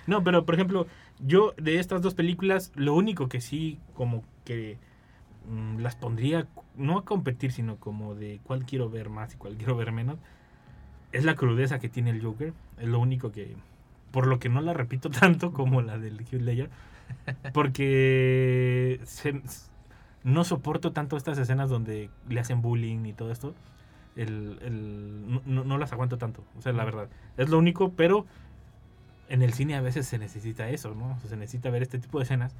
[0.07, 0.87] No, pero por ejemplo,
[1.19, 4.77] yo de estas dos películas, lo único que sí como que
[5.49, 9.55] mm, las pondría, no a competir, sino como de cuál quiero ver más y cuál
[9.55, 10.17] quiero ver menos,
[11.15, 12.53] es la crudeza que tiene el Joker.
[12.79, 13.55] Es lo único que,
[14.11, 16.69] por lo que no la repito tanto como la del Heath Ledger,
[17.53, 19.41] porque se-
[20.23, 23.53] no soporto tanto estas escenas donde le hacen bullying y todo esto.
[24.15, 27.09] El, el- no- no, las aguanto tanto, o sea, la verdad.
[27.37, 28.25] Es lo único, pero
[29.27, 31.13] en el cine a veces se necesita eso, ¿no?
[31.15, 32.55] O sea, se necesita ver este tipo de escenas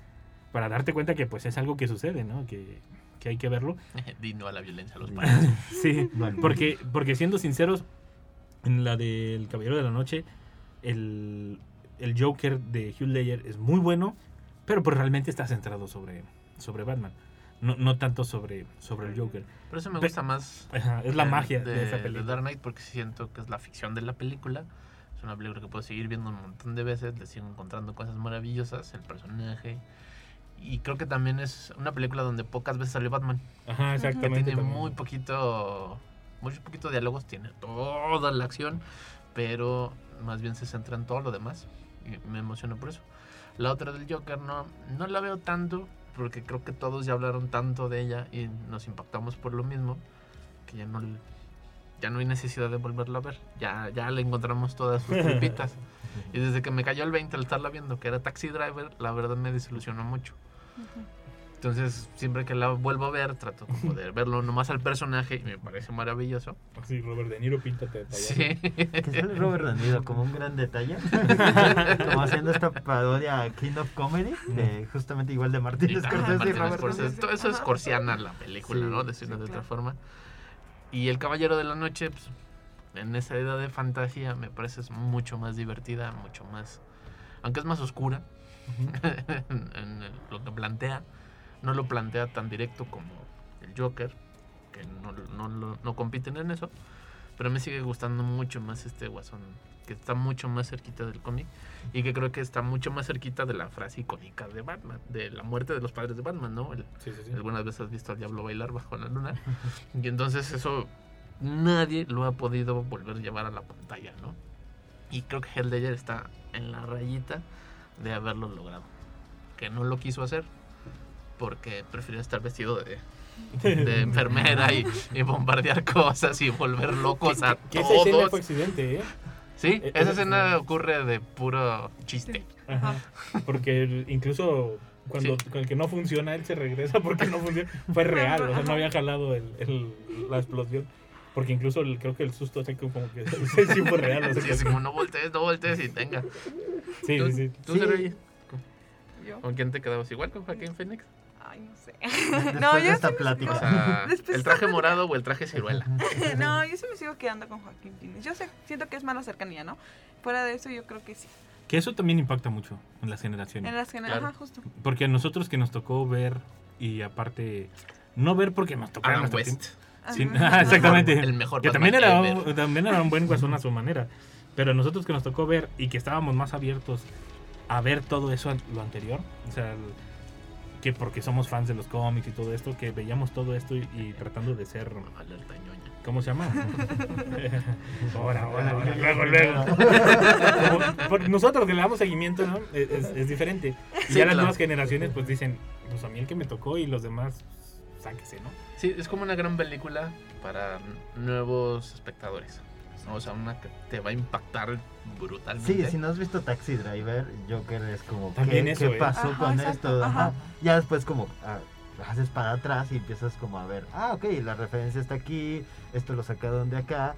[0.51, 2.45] para darte cuenta que pues es algo que sucede, ¿no?
[2.45, 2.79] Que,
[3.19, 3.77] que hay que verlo.
[4.21, 5.49] Dino a la violencia a los padres.
[5.81, 6.09] Sí,
[6.41, 7.85] porque, porque siendo sinceros,
[8.65, 10.25] en la del Caballero de la Noche,
[10.83, 11.59] el,
[11.99, 14.15] el Joker de Hugh Ledger es muy bueno,
[14.65, 16.23] pero pues realmente está centrado sobre,
[16.57, 17.11] sobre Batman.
[17.61, 19.43] No, no tanto sobre, sobre el Joker.
[19.69, 20.67] Por eso me Pe- gusta más.
[20.73, 22.25] Ajá, es la de- magia de, esa película.
[22.25, 24.65] Dark Knight porque siento que es la ficción de la película.
[25.17, 27.17] Es una película que puedo seguir viendo un montón de veces.
[27.17, 28.93] Le sigo encontrando cosas maravillosas.
[28.93, 29.77] El personaje.
[30.61, 33.39] Y creo que también es una película donde pocas veces salió Batman.
[33.67, 34.43] Ajá, Que exactamente.
[34.43, 34.77] tiene también.
[34.77, 35.97] muy poquito.
[36.45, 37.25] Muy poquito diálogos.
[37.25, 38.81] Tiene toda la acción.
[39.33, 39.91] Pero
[40.23, 41.67] más bien se centra en todo lo demás.
[42.05, 43.01] Y me emociona por eso.
[43.57, 45.87] La otra del Joker no, no la veo tanto.
[46.15, 48.27] Porque creo que todos ya hablaron tanto de ella.
[48.31, 49.97] Y nos impactamos por lo mismo.
[50.67, 51.01] Que ya no,
[51.99, 53.39] ya no hay necesidad de volverla a ver.
[53.59, 55.73] Ya, ya le encontramos todas sus tripitas.
[56.33, 59.11] y desde que me cayó el 20 al estarla viendo, que era Taxi Driver, la
[59.13, 60.35] verdad me desilusionó mucho.
[61.55, 65.43] Entonces, siempre que la vuelvo a ver, trato como de verlo nomás al personaje y
[65.43, 66.55] me parece maravilloso.
[66.83, 68.33] Sí, Robert De Niro, píntate de payaso.
[68.35, 68.55] Sí.
[68.55, 70.95] Que sale Robert De Niro como un gran detalle.
[72.09, 74.35] como haciendo esta parodia a King of Comedy.
[74.49, 77.19] De, justamente igual de Martin Y- Scorsese y Robert De Scorsese.
[77.19, 79.03] Todo eso es corsiana la película, Sí, ¿no?
[79.03, 79.95] Decirlo sí, de otra forma.
[80.91, 82.29] Y El Caballero de la Noche, pues,
[82.95, 86.79] en esa edad de fantasía, me parece es mucho más divertida, mucho más.
[87.41, 88.21] Aunque es más oscura
[89.39, 91.03] en, lo que plantea,
[91.65, 93.11] no lo plantea tan directo como
[93.61, 94.11] el Joker,
[94.71, 95.11] que no,
[95.47, 96.69] no, no compiten en eso.
[97.37, 99.41] Pero me sigue gustando mucho más este guasón,
[99.87, 101.45] que está mucho más cerquita del cómic
[101.91, 105.29] y que creo que está mucho más cerquita de la frase icónica de Batman, de
[105.31, 106.71] la muerte de los padres de Batman, ¿no?
[106.71, 107.31] El- Sí, sí, sí.
[107.33, 109.33] algunas veces has visto al diablo bailar bajo la luna.
[110.01, 110.87] Y entonces eso
[111.41, 114.33] nadie lo ha podido volver a llevar a la pantalla, ¿no?
[115.11, 117.41] Y creo que Ledger está en la rayita
[118.01, 118.83] de haberlo logrado.
[119.57, 120.45] Que no lo quiso hacer
[121.37, 122.97] porque prefirió estar vestido de,
[123.63, 128.29] de enfermera y, y bombardear cosas y volver locos a Que esa escena todos.
[128.29, 129.01] fue accidente, ¿eh?
[129.57, 130.55] Sí, Eh, esa eh, escena sí.
[130.55, 132.43] ocurre de puro chiste.
[132.67, 132.95] Ajá.
[133.45, 134.77] Porque incluso
[135.07, 135.49] cuando Sí.
[135.49, 137.69] con el que no funciona, él se regresa porque no funciona.
[137.93, 139.93] Fue real, o sea, no había jalado el, el-
[140.29, 140.85] la explosión.
[141.33, 144.23] Porque incluso el- creo que el susto así como que sí, sí fue real.
[144.29, 146.23] o sea, Sí, que- como no voltees, no voltees y tenga.
[147.05, 147.51] sí, ¿Tú, sí, sí.
[147.65, 148.13] tú, Sí.
[149.41, 150.09] ¿Con quién te quedabas?
[150.11, 151.03] ¿Igual con Joaquín Phoenix?
[151.49, 151.93] Ay, no sé.
[152.01, 153.51] Después no, de yo esta sí plática.
[153.51, 155.85] O sigo- sea, Después- ¿el traje morado o el traje ciruela?
[156.37, 158.23] no, yo sí me sigo quedando con Joaquín Phoenix.
[158.23, 159.77] Yo sé, siento que es más la cercanía, ¿no?
[160.23, 161.27] Fuera de eso, yo creo que sí.
[161.67, 163.69] Que eso también impacta mucho en las generaciones.
[163.69, 164.27] En las Claro.
[164.27, 164.61] Ajá, justo.
[164.83, 166.37] Porque a nosotros que nos tocó ver
[166.79, 167.69] y aparte
[168.15, 169.63] no ver porque nos tocó Adam West.
[170.11, 170.61] Sí, Ajá.
[170.61, 171.13] exactamente.
[171.19, 174.07] El mejor que también era, un, también era un buen guasón a su manera.
[174.55, 177.01] Pero a nosotros que nos tocó ver y que estábamos más abiertos
[177.67, 179.19] a ver todo eso, lo anterior,
[179.49, 179.73] o sea,
[180.85, 183.89] que porque somos fans de los cómics y todo esto, que veíamos todo esto y,
[183.95, 184.91] y tratando de ser.
[186.03, 186.45] ¿cómo se llama?
[188.15, 189.65] ahora, ahora, ahora, luego, luego.
[189.65, 192.59] Como- por nosotros que le damos seguimiento, ¿no?
[192.71, 193.69] Es, es- es diferente.
[193.69, 194.35] Y Sí, ya las claro.
[194.35, 195.57] nuevas generaciones pues dicen,
[195.89, 197.43] pues a mí el que me tocó y los demás,
[197.99, 198.51] sáquese, ¿no?
[198.77, 200.11] Sí, es como una gran película
[200.43, 200.77] para
[201.15, 202.61] nuevos espectadores.
[203.05, 203.15] ¿No?
[203.15, 204.77] O sea, una que te va a impactar
[205.19, 205.73] brutalmente.
[205.73, 208.99] Sí, si no has visto Taxi Driver, Joker es como, También ¿qué, eso, qué ¿eh?
[208.99, 210.03] pasó Ajá, con exacto, esto?
[210.03, 210.31] Ajá.
[210.61, 211.59] Ya después como, ah,
[212.09, 216.13] haces para atrás y empiezas como a ver, ah, ok, la referencia está aquí, esto
[216.13, 217.15] lo sacaron de acá.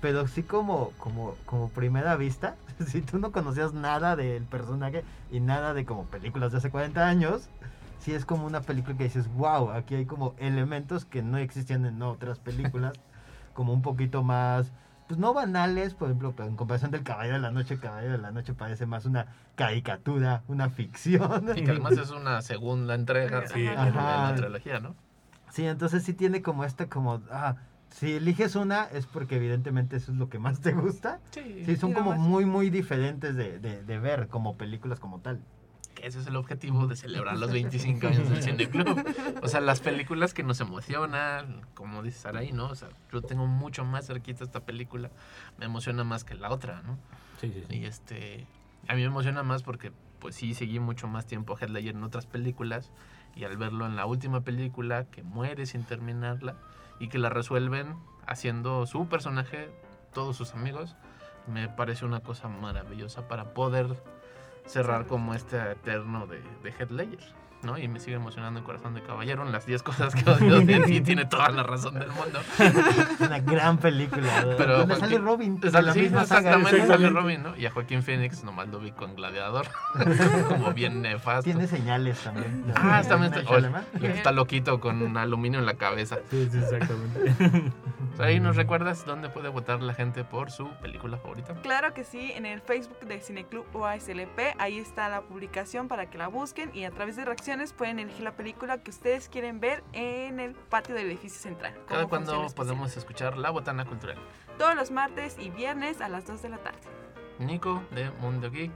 [0.00, 5.40] Pero sí como, como, como primera vista, si tú no conocías nada del personaje y
[5.40, 7.48] nada de como películas de hace 40 años,
[8.00, 11.84] sí es como una película que dices, wow, aquí hay como elementos que no existían
[11.84, 12.94] en otras películas,
[13.54, 14.72] como un poquito más,
[15.10, 18.18] pues no banales, por ejemplo, pero en comparación del Caballero de la Noche, Caballero de
[18.18, 21.48] la Noche parece más una caricatura, una ficción.
[21.56, 23.62] Y que además es una segunda entrega Sí.
[23.62, 24.94] de la trilogía, ¿no?
[25.50, 27.56] Sí, entonces sí tiene como esta como, ah,
[27.88, 31.18] si eliges una es porque evidentemente eso es lo que más te gusta.
[31.32, 31.64] Sí.
[31.66, 35.40] Sí, son como muy, muy diferentes de, de, de ver como películas como tal.
[35.94, 39.04] Que ese es el objetivo de celebrar los 25 años del Cine Club.
[39.42, 42.68] O sea, las películas que nos emocionan, como dice Saraí, ¿no?
[42.68, 45.10] O sea, yo tengo mucho más cerquita esta película,
[45.58, 46.98] me emociona más que la otra, ¿no?
[47.40, 47.76] Sí, sí, sí.
[47.76, 48.46] Y este,
[48.88, 51.94] a mí me emociona más porque, pues sí, seguí mucho más tiempo a Heath Ledger
[51.94, 52.90] en otras películas
[53.34, 56.56] y al verlo en la última película, que muere sin terminarla
[56.98, 59.70] y que la resuelven haciendo su personaje,
[60.12, 60.96] todos sus amigos,
[61.46, 64.02] me parece una cosa maravillosa para poder
[64.66, 67.34] cerrar como este eterno de, de.
[67.62, 67.78] ¿No?
[67.78, 70.80] Y me sigue emocionando el corazón de caballero en las 10 cosas que odio de
[70.80, 71.00] ti.
[71.00, 72.40] Tiene toda la razón del mundo.
[72.58, 74.28] Es una gran película.
[74.56, 75.60] Pero donde Joaquín- sale Robin.
[75.70, 76.50] Sale- sí, misma saga.
[76.56, 77.56] exactamente, sale Robin, ¿no?
[77.56, 79.66] Y a Joaquín Phoenix nomás lo vi con Gladiador.
[80.48, 81.42] como bien nefasto.
[81.44, 82.64] Tiene señales también.
[82.76, 83.84] Ah, está, Night está, Shyamalan.
[84.02, 86.18] está loquito con un aluminio en la cabeza.
[86.30, 87.72] Sí, sí, exactamente.
[88.18, 91.54] Ahí nos recuerdas dónde puede votar la gente por su película favorita.
[91.62, 96.18] Claro que sí, en el Facebook de Cineclub OASLP, ahí está la publicación para que
[96.18, 99.82] la busquen y a través de reacciones pueden elegir la película que ustedes quieren ver
[99.92, 101.74] en el patio del edificio central.
[101.88, 104.18] Cada cuando podemos escuchar La Botana Cultural.
[104.56, 106.78] Todos los martes y viernes a las 2 de la tarde.
[107.40, 108.70] Nico de Mundo Geek.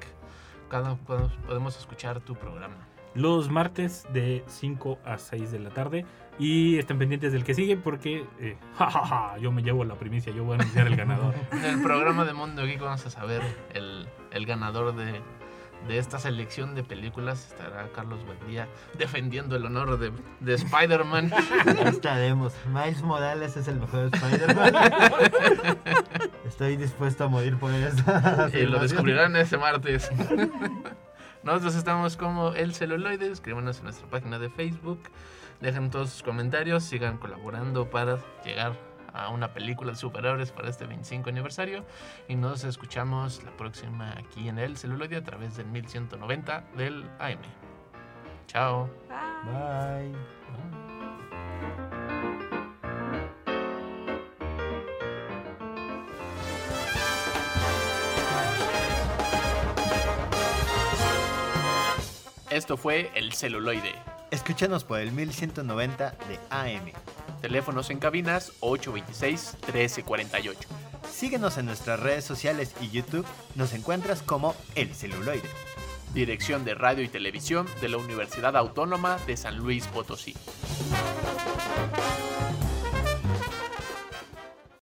[0.68, 2.88] Cada podemos, podemos escuchar tu programa.
[3.14, 6.04] Los martes de 5 a 6 de la tarde.
[6.36, 9.94] Y estén pendientes del que sigue porque, eh, ja, ja, ja, yo me llevo la
[9.94, 11.32] primicia, yo voy a anunciar el ganador.
[11.52, 13.40] En el programa de Mundo Geek vamos a saber
[13.72, 15.22] el, el ganador de,
[15.86, 17.48] de esta selección de películas.
[17.52, 18.68] Estará Carlos Buendía
[18.98, 21.32] defendiendo el honor de, de Spider-Man.
[21.66, 22.54] Ahí estaremos.
[22.66, 24.74] Miles Morales es el mejor Spider-Man.
[26.46, 28.50] Estoy dispuesto a morir por esa.
[28.52, 30.10] y lo descubrirán ese martes.
[31.42, 33.30] Nosotros estamos como El Celuloide.
[33.30, 35.00] Escríbanos en nuestra página de Facebook.
[35.60, 36.84] Dejen todos sus comentarios.
[36.84, 38.74] Sigan colaborando para llegar
[39.14, 41.84] a una película de superhéroes para este 25 aniversario.
[42.28, 47.38] Y nos escuchamos la próxima aquí en El Celuloide a través del 1190 del AM.
[48.46, 48.90] Chao.
[49.46, 50.12] Bye.
[50.12, 50.34] Bye.
[62.50, 63.94] Esto fue El Celuloide.
[64.30, 66.92] Escúchanos por el 1190 de AM.
[67.44, 70.56] Teléfonos en cabinas 826-1348.
[71.12, 73.26] Síguenos en nuestras redes sociales y YouTube.
[73.54, 75.50] Nos encuentras como El Celuloide.
[76.14, 80.34] Dirección de Radio y Televisión de la Universidad Autónoma de San Luis Potosí.